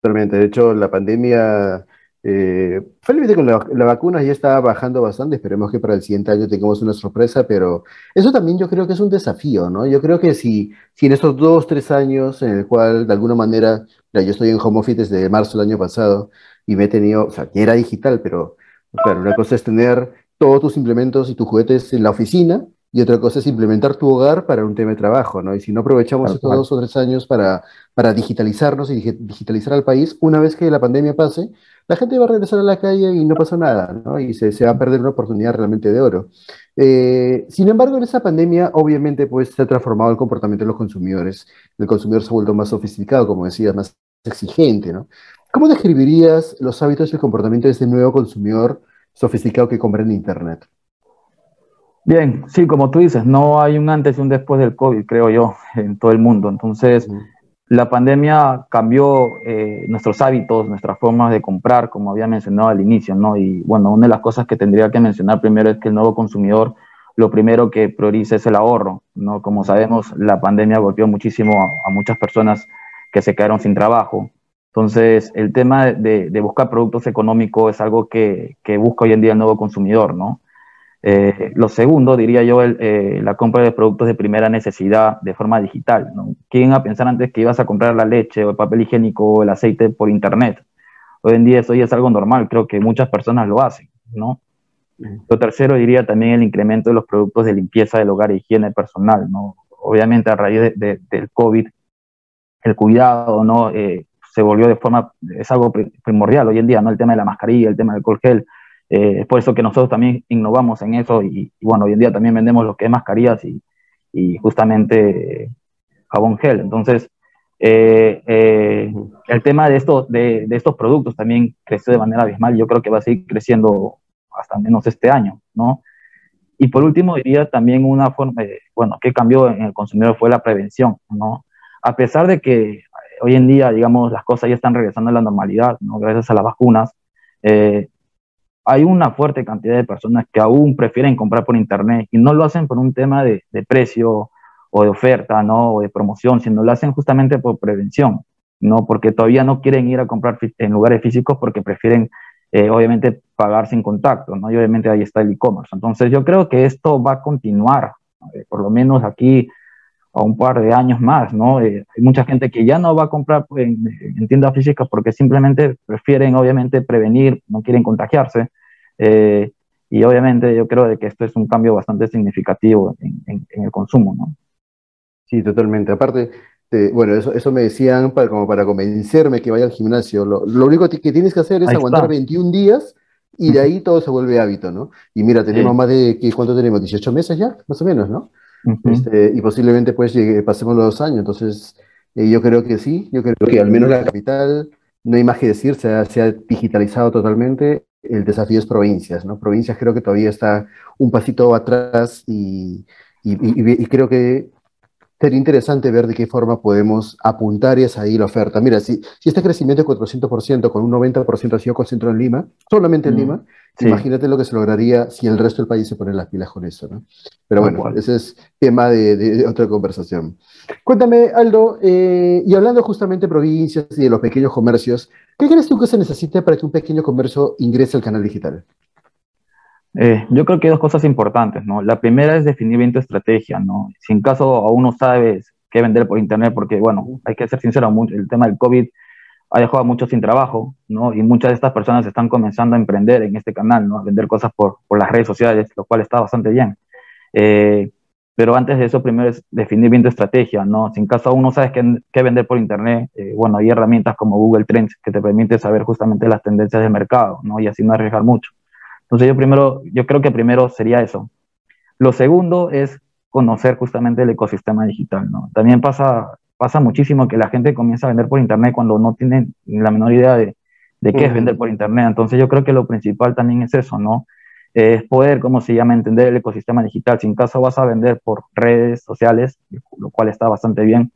Totalmente. 0.00 0.36
De 0.36 0.46
hecho, 0.46 0.72
la 0.74 0.90
pandemia 0.90 1.84
eh, 2.28 2.84
felizmente 3.02 3.36
con 3.36 3.46
la, 3.46 3.84
vacuna 3.84 4.20
ya 4.20 4.32
está 4.32 4.58
bajando 4.58 5.00
bastante, 5.00 5.36
esperemos 5.36 5.70
que 5.70 5.78
para 5.78 5.94
el 5.94 6.02
siguiente 6.02 6.32
año 6.32 6.48
tengamos 6.48 6.82
una 6.82 6.92
sorpresa, 6.92 7.46
pero 7.46 7.84
eso 8.16 8.32
también 8.32 8.58
yo 8.58 8.68
creo 8.68 8.84
que 8.84 8.94
es 8.94 9.00
un 9.00 9.08
desafío, 9.08 9.70
¿no? 9.70 9.86
Yo 9.86 10.00
creo 10.00 10.18
que 10.18 10.34
si, 10.34 10.72
si 10.92 11.06
en 11.06 11.12
estos 11.12 11.36
dos, 11.36 11.68
tres 11.68 11.92
años 11.92 12.42
en 12.42 12.58
el 12.58 12.66
cual 12.66 13.06
de 13.06 13.12
alguna 13.12 13.36
manera, 13.36 13.86
ya 14.12 14.22
yo 14.22 14.32
estoy 14.32 14.50
en 14.50 14.58
home 14.60 14.80
office 14.80 15.02
desde 15.02 15.28
marzo 15.28 15.56
del 15.56 15.68
año 15.68 15.78
pasado 15.78 16.30
y 16.66 16.74
me 16.74 16.84
he 16.84 16.88
tenido, 16.88 17.26
o 17.26 17.30
sea, 17.30 17.48
que 17.48 17.62
era 17.62 17.74
digital, 17.74 18.20
pero 18.20 18.56
claro, 19.04 19.20
una 19.20 19.36
cosa 19.36 19.54
es 19.54 19.62
tener 19.62 20.12
todos 20.36 20.60
tus 20.60 20.76
implementos 20.76 21.30
y 21.30 21.36
tus 21.36 21.46
juguetes 21.46 21.92
en 21.92 22.02
la 22.02 22.10
oficina 22.10 22.66
y 22.90 23.02
otra 23.02 23.20
cosa 23.20 23.38
es 23.38 23.46
implementar 23.46 23.94
tu 23.94 24.08
hogar 24.08 24.46
para 24.46 24.64
un 24.64 24.74
tema 24.74 24.90
de 24.90 24.96
trabajo, 24.96 25.42
¿no? 25.42 25.54
Y 25.54 25.60
si 25.60 25.72
no 25.72 25.82
aprovechamos 25.82 26.32
estos 26.32 26.50
dos 26.50 26.72
o 26.72 26.78
tres 26.78 26.96
años 26.96 27.26
para, 27.26 27.62
para 27.94 28.14
digitalizarnos 28.14 28.90
y 28.90 29.12
digitalizar 29.12 29.74
al 29.74 29.84
país, 29.84 30.16
una 30.20 30.40
vez 30.40 30.56
que 30.56 30.70
la 30.70 30.80
pandemia 30.80 31.14
pase, 31.14 31.50
la 31.88 31.96
gente 31.96 32.18
va 32.18 32.24
a 32.24 32.28
regresar 32.28 32.58
a 32.58 32.62
la 32.62 32.80
calle 32.80 33.12
y 33.14 33.24
no 33.24 33.34
pasa 33.34 33.56
nada, 33.56 33.92
¿no? 34.04 34.18
Y 34.18 34.34
se, 34.34 34.64
va 34.64 34.72
a 34.72 34.78
perder 34.78 35.00
una 35.00 35.10
oportunidad 35.10 35.54
realmente 35.54 35.92
de 35.92 36.00
oro. 36.00 36.28
Eh, 36.74 37.46
sin 37.48 37.68
embargo, 37.68 37.96
en 37.96 38.02
esa 38.02 38.20
pandemia, 38.20 38.70
obviamente, 38.74 39.26
pues 39.26 39.50
se 39.50 39.62
ha 39.62 39.66
transformado 39.66 40.10
el 40.10 40.16
comportamiento 40.16 40.64
de 40.64 40.68
los 40.68 40.76
consumidores. 40.76 41.46
El 41.78 41.86
consumidor 41.86 42.22
se 42.22 42.28
ha 42.28 42.32
vuelto 42.32 42.54
más 42.54 42.70
sofisticado, 42.70 43.26
como 43.26 43.44
decías, 43.44 43.74
más 43.74 43.96
exigente, 44.24 44.92
¿no? 44.92 45.08
¿Cómo 45.52 45.68
describirías 45.68 46.56
los 46.60 46.82
hábitos 46.82 47.10
y 47.10 47.16
el 47.16 47.20
comportamiento 47.20 47.68
de 47.68 47.72
este 47.72 47.86
nuevo 47.86 48.12
consumidor 48.12 48.82
sofisticado 49.14 49.68
que 49.68 49.78
compra 49.78 50.02
en 50.02 50.12
Internet? 50.12 50.66
Bien, 52.04 52.44
sí, 52.48 52.66
como 52.66 52.90
tú 52.90 53.00
dices, 53.00 53.24
no 53.26 53.60
hay 53.60 53.78
un 53.78 53.88
antes 53.88 54.18
y 54.18 54.20
un 54.20 54.28
después 54.28 54.60
del 54.60 54.76
COVID, 54.76 55.06
creo 55.06 55.30
yo, 55.30 55.54
en 55.74 55.98
todo 55.98 56.12
el 56.12 56.18
mundo. 56.18 56.48
Entonces, 56.48 57.08
la 57.68 57.90
pandemia 57.90 58.66
cambió 58.68 59.38
eh, 59.44 59.86
nuestros 59.88 60.20
hábitos, 60.22 60.68
nuestras 60.68 60.98
formas 60.98 61.32
de 61.32 61.42
comprar, 61.42 61.90
como 61.90 62.12
había 62.12 62.28
mencionado 62.28 62.68
al 62.68 62.80
inicio, 62.80 63.14
¿no? 63.16 63.36
Y 63.36 63.62
bueno, 63.62 63.92
una 63.92 64.06
de 64.06 64.10
las 64.10 64.20
cosas 64.20 64.46
que 64.46 64.56
tendría 64.56 64.90
que 64.90 65.00
mencionar 65.00 65.40
primero 65.40 65.70
es 65.70 65.78
que 65.78 65.88
el 65.88 65.94
nuevo 65.94 66.14
consumidor 66.14 66.74
lo 67.16 67.30
primero 67.30 67.70
que 67.70 67.88
prioriza 67.88 68.36
es 68.36 68.46
el 68.46 68.54
ahorro, 68.54 69.02
¿no? 69.14 69.42
Como 69.42 69.64
sabemos, 69.64 70.14
la 70.16 70.40
pandemia 70.40 70.78
golpeó 70.78 71.06
muchísimo 71.08 71.60
a, 71.60 71.90
muchas 71.90 72.18
personas 72.18 72.68
que 73.10 73.22
se 73.22 73.34
quedaron 73.34 73.58
sin 73.58 73.74
trabajo. 73.74 74.30
Entonces, 74.68 75.32
el 75.34 75.52
tema 75.52 75.86
de, 75.86 76.28
buscar 76.40 76.68
productos 76.68 77.06
económicos 77.06 77.74
es 77.74 77.80
algo 77.80 78.08
que, 78.08 78.58
que 78.62 78.76
busca 78.76 79.06
hoy 79.06 79.14
en 79.14 79.22
día 79.22 79.32
el 79.32 79.38
nuevo 79.38 79.56
consumidor, 79.56 80.14
¿no? 80.14 80.40
Eh, 81.02 81.52
lo 81.54 81.68
segundo, 81.68 82.16
diría 82.16 82.42
yo, 82.42 82.62
eh, 82.62 83.20
la 83.22 83.36
compra 83.36 83.62
de 83.62 83.72
productos 83.72 84.08
de 84.08 84.14
primera 84.14 84.48
necesidad 84.48 85.20
de 85.20 85.34
forma 85.34 85.60
digital. 85.60 86.10
¿no? 86.14 86.34
¿Quién 86.48 86.68
iba 86.68 86.76
a 86.76 86.82
pensar 86.82 87.06
antes 87.06 87.32
que 87.32 87.42
ibas 87.42 87.60
a 87.60 87.66
comprar 87.66 87.94
la 87.94 88.04
leche 88.04 88.44
o 88.44 88.50
el 88.50 88.56
papel 88.56 88.82
higiénico 88.82 89.24
o 89.24 89.42
el 89.42 89.50
aceite 89.50 89.90
por 89.90 90.10
internet? 90.10 90.64
Hoy 91.22 91.34
en 91.34 91.44
día 91.44 91.60
eso 91.60 91.74
ya 91.74 91.84
es 91.84 91.92
algo 91.92 92.10
normal, 92.10 92.48
creo 92.48 92.66
que 92.66 92.80
muchas 92.80 93.08
personas 93.08 93.48
lo 93.48 93.60
hacen, 93.60 93.88
¿no? 94.14 94.40
Lo 94.98 95.38
tercero 95.38 95.74
diría 95.74 96.06
también 96.06 96.32
el 96.32 96.42
incremento 96.42 96.90
de 96.90 96.94
los 96.94 97.04
productos 97.04 97.44
de 97.44 97.52
limpieza 97.52 97.98
del 97.98 98.08
hogar 98.08 98.30
e 98.30 98.36
higiene 98.36 98.70
personal, 98.72 99.30
¿no? 99.30 99.56
Obviamente 99.68 100.30
a 100.30 100.36
raíz 100.36 100.72
de, 100.74 101.00
del 101.10 101.30
COVID, 101.32 101.68
el 102.62 102.74
cuidado, 102.74 103.44
¿no? 103.44 103.70
Eh, 103.70 104.06
se 104.32 104.42
volvió 104.42 104.68
de 104.68 104.76
forma, 104.76 105.12
es 105.38 105.50
algo 105.50 105.72
primordial 106.04 106.48
hoy 106.48 106.58
en 106.58 106.66
día, 106.66 106.80
¿no? 106.80 106.90
El 106.90 106.98
tema 106.98 107.12
de 107.12 107.18
la 107.18 107.24
mascarilla, 107.24 107.68
el 107.68 107.76
tema 107.76 107.92
del 107.92 108.00
alcohol 108.00 108.20
gel, 108.22 108.46
eh, 108.88 109.20
es 109.20 109.26
por 109.26 109.38
eso 109.38 109.54
que 109.54 109.62
nosotros 109.62 109.88
también 109.88 110.24
innovamos 110.28 110.80
en 110.82 110.94
eso 110.94 111.22
y, 111.22 111.52
bueno, 111.60 111.86
hoy 111.86 111.92
en 111.92 111.98
día 111.98 112.12
también 112.12 112.34
vendemos 112.34 112.64
lo 112.64 112.76
que 112.76 112.84
es 112.84 112.90
mascarillas 112.90 113.44
y, 113.44 113.62
y 114.12 114.38
justamente 114.38 115.50
jabón 116.08 116.38
gel. 116.38 116.60
Entonces, 116.60 117.10
eh, 117.58 118.22
eh, 118.26 118.94
el 119.28 119.42
tema 119.42 119.68
de 119.68 119.76
estos, 119.76 120.08
de, 120.08 120.46
de, 120.46 120.56
estos 120.56 120.76
productos 120.76 121.16
también 121.16 121.56
creció 121.64 121.92
de 121.92 121.98
manera 121.98 122.22
abismal. 122.22 122.56
Yo 122.56 122.66
creo 122.66 122.82
que 122.82 122.90
va 122.90 122.98
a 122.98 123.02
seguir 123.02 123.26
creciendo 123.26 123.96
hasta 124.38 124.58
menos 124.58 124.86
este 124.86 125.10
año, 125.10 125.40
¿no? 125.54 125.82
Y 126.58 126.68
por 126.68 126.84
último, 126.84 127.16
diría 127.16 127.50
también 127.50 127.84
una 127.84 128.10
forma, 128.10 128.42
bueno, 128.74 128.98
que 129.00 129.12
cambió 129.12 129.48
en 129.48 129.62
el 129.62 129.72
consumidor 129.72 130.16
fue 130.16 130.30
la 130.30 130.42
prevención, 130.42 130.96
¿no? 131.10 131.44
A 131.82 131.96
pesar 131.96 132.26
de 132.26 132.40
que 132.40 132.82
hoy 133.20 133.34
en 133.34 133.46
día, 133.46 133.70
digamos, 133.72 134.12
las 134.12 134.24
cosas 134.24 134.48
ya 134.48 134.54
están 134.54 134.74
regresando 134.74 135.10
a 135.10 135.14
la 135.14 135.20
normalidad, 135.20 135.76
¿no? 135.80 135.98
Gracias 135.98 136.30
a 136.30 136.34
las 136.34 136.44
vacunas, 136.44 136.92
eh, 137.42 137.88
hay 138.66 138.82
una 138.82 139.12
fuerte 139.12 139.44
cantidad 139.44 139.76
de 139.76 139.84
personas 139.84 140.26
que 140.32 140.40
aún 140.40 140.74
prefieren 140.74 141.14
comprar 141.14 141.44
por 141.44 141.56
internet 141.56 142.08
y 142.10 142.18
no 142.18 142.34
lo 142.34 142.44
hacen 142.44 142.66
por 142.66 142.78
un 142.78 142.92
tema 142.92 143.22
de, 143.22 143.44
precio 143.68 144.30
o 144.70 144.82
de 144.82 144.88
oferta, 144.88 145.40
¿no? 145.44 145.74
O 145.74 145.80
de 145.80 145.88
promoción, 145.88 146.40
sino 146.40 146.64
lo 146.64 146.72
hacen 146.72 146.90
justamente 146.90 147.38
por 147.38 147.60
prevención, 147.60 148.22
¿no? 148.58 148.84
Porque 148.84 149.12
todavía 149.12 149.44
no 149.44 149.60
quieren 149.60 149.88
ir 149.88 150.00
a 150.00 150.08
comprar 150.08 150.38
en 150.58 150.72
lugares 150.72 151.00
físicos 151.00 151.38
porque 151.38 151.62
prefieren, 151.62 152.10
eh, 152.50 152.68
obviamente, 152.68 153.20
pagar 153.36 153.68
sin 153.68 153.84
contacto, 153.84 154.34
¿no? 154.34 154.50
Y 154.50 154.56
obviamente 154.56 154.90
ahí 154.90 155.02
está 155.02 155.20
el 155.20 155.30
e-commerce. 155.30 155.70
Entonces 155.72 156.10
yo 156.10 156.24
creo 156.24 156.48
que 156.48 156.64
esto 156.64 157.00
va 157.00 157.12
a 157.12 157.22
continuar, 157.22 157.92
eh, 158.34 158.44
por 158.48 158.60
lo 158.62 158.68
menos 158.68 159.04
aquí 159.04 159.48
a 160.16 160.22
un 160.22 160.34
par 160.34 160.62
de 160.62 160.72
años 160.72 160.98
más, 160.98 161.34
¿no? 161.34 161.60
Eh, 161.60 161.84
hay 161.94 162.02
mucha 162.02 162.24
gente 162.24 162.50
que 162.50 162.64
ya 162.64 162.78
no 162.78 162.94
va 162.94 163.04
a 163.04 163.10
comprar 163.10 163.44
en, 163.56 163.86
en, 164.00 164.26
tiendas 164.26 164.54
físicas 164.54 164.88
porque 164.90 165.12
simplemente 165.12 165.76
prefieren, 165.84 166.34
obviamente, 166.34 166.80
prevenir, 166.80 167.42
no 167.48 167.60
quieren 167.60 167.82
contagiarse. 167.82 168.48
Eh, 168.96 169.52
y 169.90 170.04
obviamente 170.04 170.56
yo 170.56 170.66
creo 170.66 170.88
de 170.88 170.96
que 170.96 171.08
esto 171.08 171.26
es 171.26 171.36
un 171.36 171.46
cambio 171.46 171.74
bastante 171.74 172.08
significativo 172.08 172.96
en, 172.98 173.22
en, 173.26 173.46
en 173.50 173.64
el 173.64 173.70
consumo, 173.70 174.14
¿no? 174.16 174.34
Sí, 175.26 175.42
totalmente. 175.42 175.92
Aparte, 175.92 176.30
de, 176.70 176.92
bueno, 176.92 177.14
eso, 177.14 177.34
eso 177.34 177.52
me 177.52 177.60
decían 177.60 178.12
para, 178.12 178.30
como 178.30 178.48
para 178.48 178.64
convencerme 178.64 179.42
que 179.42 179.50
vaya 179.50 179.66
al 179.66 179.72
gimnasio. 179.72 180.24
Lo, 180.24 180.46
lo 180.46 180.64
único 180.64 180.88
que 180.88 181.12
tienes 181.12 181.34
que 181.34 181.40
hacer 181.40 181.62
es 181.62 181.68
Ahí 181.68 181.74
aguantar 181.74 182.04
está. 182.04 182.08
21 182.08 182.52
días 182.52 182.94
y 183.36 183.52
de 183.52 183.60
ahí 183.60 183.80
todo 183.82 184.00
se 184.00 184.08
vuelve 184.08 184.40
hábito, 184.40 184.72
¿no? 184.72 184.92
Y 185.12 185.24
mira, 185.24 185.44
tenemos 185.44 185.72
sí. 185.72 185.76
más 185.76 185.88
de, 185.88 186.32
¿cuánto 186.34 186.56
tenemos? 186.56 186.80
18 186.80 187.12
meses 187.12 187.36
ya, 187.36 187.58
más 187.66 187.82
o 187.82 187.84
menos, 187.84 188.08
¿no? 188.08 188.30
Este, 188.84 189.32
y 189.34 189.40
posiblemente 189.40 189.92
pues 189.92 190.14
pasemos 190.44 190.76
los 190.76 190.84
dos 190.84 191.00
años. 191.00 191.20
Entonces, 191.20 191.76
eh, 192.14 192.28
yo 192.28 192.42
creo 192.42 192.64
que 192.64 192.78
sí, 192.78 193.08
yo 193.12 193.22
creo 193.22 193.34
que 193.36 193.60
al 193.60 193.70
menos 193.70 193.90
la 193.90 194.04
capital, 194.04 194.70
no 195.04 195.16
hay 195.16 195.24
más 195.24 195.38
que 195.38 195.48
decir, 195.48 195.76
se 195.76 195.88
ha, 195.88 196.32
digitalizado 196.48 197.10
totalmente 197.10 197.84
el 198.02 198.24
desafío 198.24 198.58
es 198.58 198.66
provincias, 198.66 199.24
¿no? 199.24 199.38
Provincias 199.38 199.78
creo 199.78 199.92
que 199.92 200.00
todavía 200.00 200.30
está 200.30 200.66
un 200.98 201.10
pasito 201.10 201.54
atrás 201.54 202.22
y 202.26 202.86
creo 203.88 204.08
que 204.08 204.50
sería 205.18 205.38
interesante 205.38 205.90
ver 205.90 206.06
de 206.06 206.14
qué 206.14 206.26
forma 206.26 206.60
podemos 206.60 207.16
apuntar 207.22 207.78
esa 207.78 208.02
ahí 208.02 208.18
la 208.18 208.26
oferta. 208.26 208.60
Mira, 208.60 208.80
si, 208.80 209.00
si 209.18 209.28
este 209.28 209.42
crecimiento 209.42 209.82
de 209.82 209.88
400% 209.88 210.70
con 210.70 210.84
un 210.84 210.90
90% 210.92 211.54
ha 211.54 211.58
sido 211.58 211.74
concentrado 211.74 212.12
en 212.12 212.18
Lima, 212.18 212.46
solamente 212.68 213.08
en 213.08 213.14
mm, 213.14 213.18
Lima, 213.18 213.44
sí. 213.78 213.86
imagínate 213.88 214.28
lo 214.28 214.36
que 214.36 214.44
se 214.44 214.54
lograría 214.54 215.10
si 215.10 215.26
el 215.26 215.38
resto 215.38 215.62
del 215.62 215.68
país 215.68 215.88
se 215.88 215.96
pone 215.96 216.12
las 216.12 216.26
pilas 216.26 216.50
con 216.50 216.64
eso, 216.64 216.86
¿no? 216.88 217.04
Pero 217.48 217.62
bueno, 217.62 217.78
bueno. 217.78 217.98
ese 217.98 218.16
es 218.16 218.36
tema 218.58 218.88
de, 218.90 219.16
de, 219.16 219.36
de, 219.36 219.46
otra 219.46 219.66
conversación. 219.66 220.36
Cuéntame, 220.84 221.30
Aldo, 221.34 221.78
eh, 221.80 222.42
y 222.44 222.54
hablando 222.54 222.82
justamente 222.82 223.26
de 223.26 223.30
provincias 223.30 223.86
y 223.96 224.02
de 224.02 224.10
los 224.10 224.20
pequeños 224.20 224.52
comercios, 224.52 225.08
¿qué 225.38 225.48
crees 225.48 225.66
tú 225.66 225.78
que 225.78 225.86
se 225.86 225.96
necesita 225.96 226.44
para 226.44 226.56
que 226.56 226.66
un 226.66 226.72
pequeño 226.72 227.02
comercio 227.02 227.56
ingrese 227.58 227.96
al 227.96 228.02
canal 228.02 228.22
digital? 228.22 228.64
Eh, 229.98 230.26
yo 230.30 230.44
creo 230.44 230.60
que 230.60 230.66
hay 230.66 230.70
dos 230.72 230.80
cosas 230.80 231.04
importantes, 231.04 231.64
¿no? 231.64 231.80
La 231.82 232.00
primera 232.00 232.36
es 232.36 232.44
definir 232.44 232.78
bien 232.78 232.92
tu 232.92 232.98
estrategia, 232.98 233.58
¿no? 233.58 233.88
Si 233.98 234.12
en 234.12 234.20
caso 234.20 234.56
aún 234.56 234.82
no 234.82 234.92
sabes 234.92 235.54
qué 235.70 235.80
vender 235.82 236.06
por 236.06 236.18
internet, 236.18 236.52
porque, 236.54 236.78
bueno, 236.78 237.20
hay 237.24 237.34
que 237.34 237.48
ser 237.48 237.60
sincero, 237.60 237.92
el 238.10 238.28
tema 238.28 238.46
del 238.46 238.58
COVID 238.58 238.86
ha 239.50 239.60
dejado 239.60 239.78
a 239.78 239.84
muchos 239.84 240.10
sin 240.10 240.20
trabajo, 240.20 240.74
¿no? 240.88 241.14
Y 241.14 241.22
muchas 241.22 241.50
de 241.50 241.54
estas 241.54 241.72
personas 241.72 242.06
están 242.06 242.28
comenzando 242.28 242.76
a 242.76 242.78
emprender 242.78 243.22
en 243.22 243.36
este 243.36 243.54
canal, 243.54 243.88
¿no? 243.88 243.98
A 243.98 244.02
vender 244.02 244.26
cosas 244.26 244.52
por, 244.54 244.78
por 244.86 244.98
las 244.98 245.10
redes 245.10 245.26
sociales, 245.26 245.70
lo 245.76 245.84
cual 245.84 246.02
está 246.02 246.20
bastante 246.20 246.50
bien. 246.50 246.76
Eh, 247.32 247.90
pero 248.34 248.54
antes 248.54 248.78
de 248.78 248.84
eso, 248.84 249.02
primero 249.02 249.30
es 249.30 249.42
definir 249.50 249.88
bien 249.90 250.02
tu 250.02 250.08
estrategia, 250.10 250.64
¿no? 250.64 250.92
Si 250.92 251.00
en 251.00 251.06
caso 251.06 251.30
aún 251.30 251.42
no 251.42 251.52
sabes 251.52 251.72
qué, 251.72 251.82
qué 252.12 252.22
vender 252.22 252.46
por 252.46 252.58
internet, 252.58 253.10
eh, 253.14 253.32
bueno, 253.34 253.58
hay 253.58 253.70
herramientas 253.70 254.16
como 254.16 254.36
Google 254.36 254.64
Trends 254.66 254.96
que 255.02 255.10
te 255.10 255.22
permiten 255.22 255.58
saber 255.58 255.84
justamente 255.84 256.28
las 256.28 256.42
tendencias 256.42 256.82
del 256.82 256.92
mercado, 256.92 257.40
¿no? 257.44 257.60
Y 257.60 257.66
así 257.66 257.82
no 257.82 257.94
arriesgar 257.94 258.22
mucho. 258.24 258.50
Entonces 259.06 259.28
yo 259.28 259.36
primero, 259.36 259.82
yo 259.92 260.04
creo 260.06 260.20
que 260.20 260.30
primero 260.30 260.68
sería 260.68 261.00
eso. 261.00 261.30
Lo 261.98 262.12
segundo 262.12 262.70
es 262.70 263.00
conocer 263.30 263.76
justamente 263.76 264.22
el 264.22 264.30
ecosistema 264.30 264.84
digital, 264.84 265.30
¿no? 265.30 265.50
También 265.54 265.80
pasa, 265.80 266.38
pasa 266.56 266.80
muchísimo 266.80 267.28
que 267.28 267.36
la 267.36 267.48
gente 267.48 267.74
comienza 267.74 268.06
a 268.06 268.10
vender 268.10 268.28
por 268.28 268.40
internet 268.40 268.72
cuando 268.74 268.98
no 268.98 269.14
tiene 269.14 269.48
la 269.66 269.90
menor 269.90 270.12
idea 270.12 270.36
de, 270.36 270.56
de 271.00 271.12
qué 271.12 271.18
uh 271.18 271.22
-huh. 271.22 271.26
es 271.26 271.34
vender 271.34 271.56
por 271.56 271.68
internet. 271.68 272.06
Entonces 272.08 272.38
yo 272.38 272.48
creo 272.48 272.64
que 272.64 272.72
lo 272.72 272.86
principal 272.86 273.34
también 273.34 273.62
es 273.62 273.74
eso, 273.74 273.98
¿no? 273.98 274.26
Es 274.74 275.04
poder, 275.04 275.38
¿cómo 275.40 275.60
se 275.60 275.74
llama?, 275.74 275.94
entender 275.94 276.28
el 276.28 276.36
ecosistema 276.36 276.82
digital. 276.82 277.18
Si 277.20 277.26
en 277.26 277.34
caso 277.34 277.60
vas 277.60 277.78
a 277.78 277.86
vender 277.86 278.20
por 278.24 278.44
redes 278.54 279.04
sociales, 279.04 279.58
lo 279.98 280.10
cual 280.10 280.28
está 280.28 280.48
bastante 280.48 280.82
bien, 280.82 281.12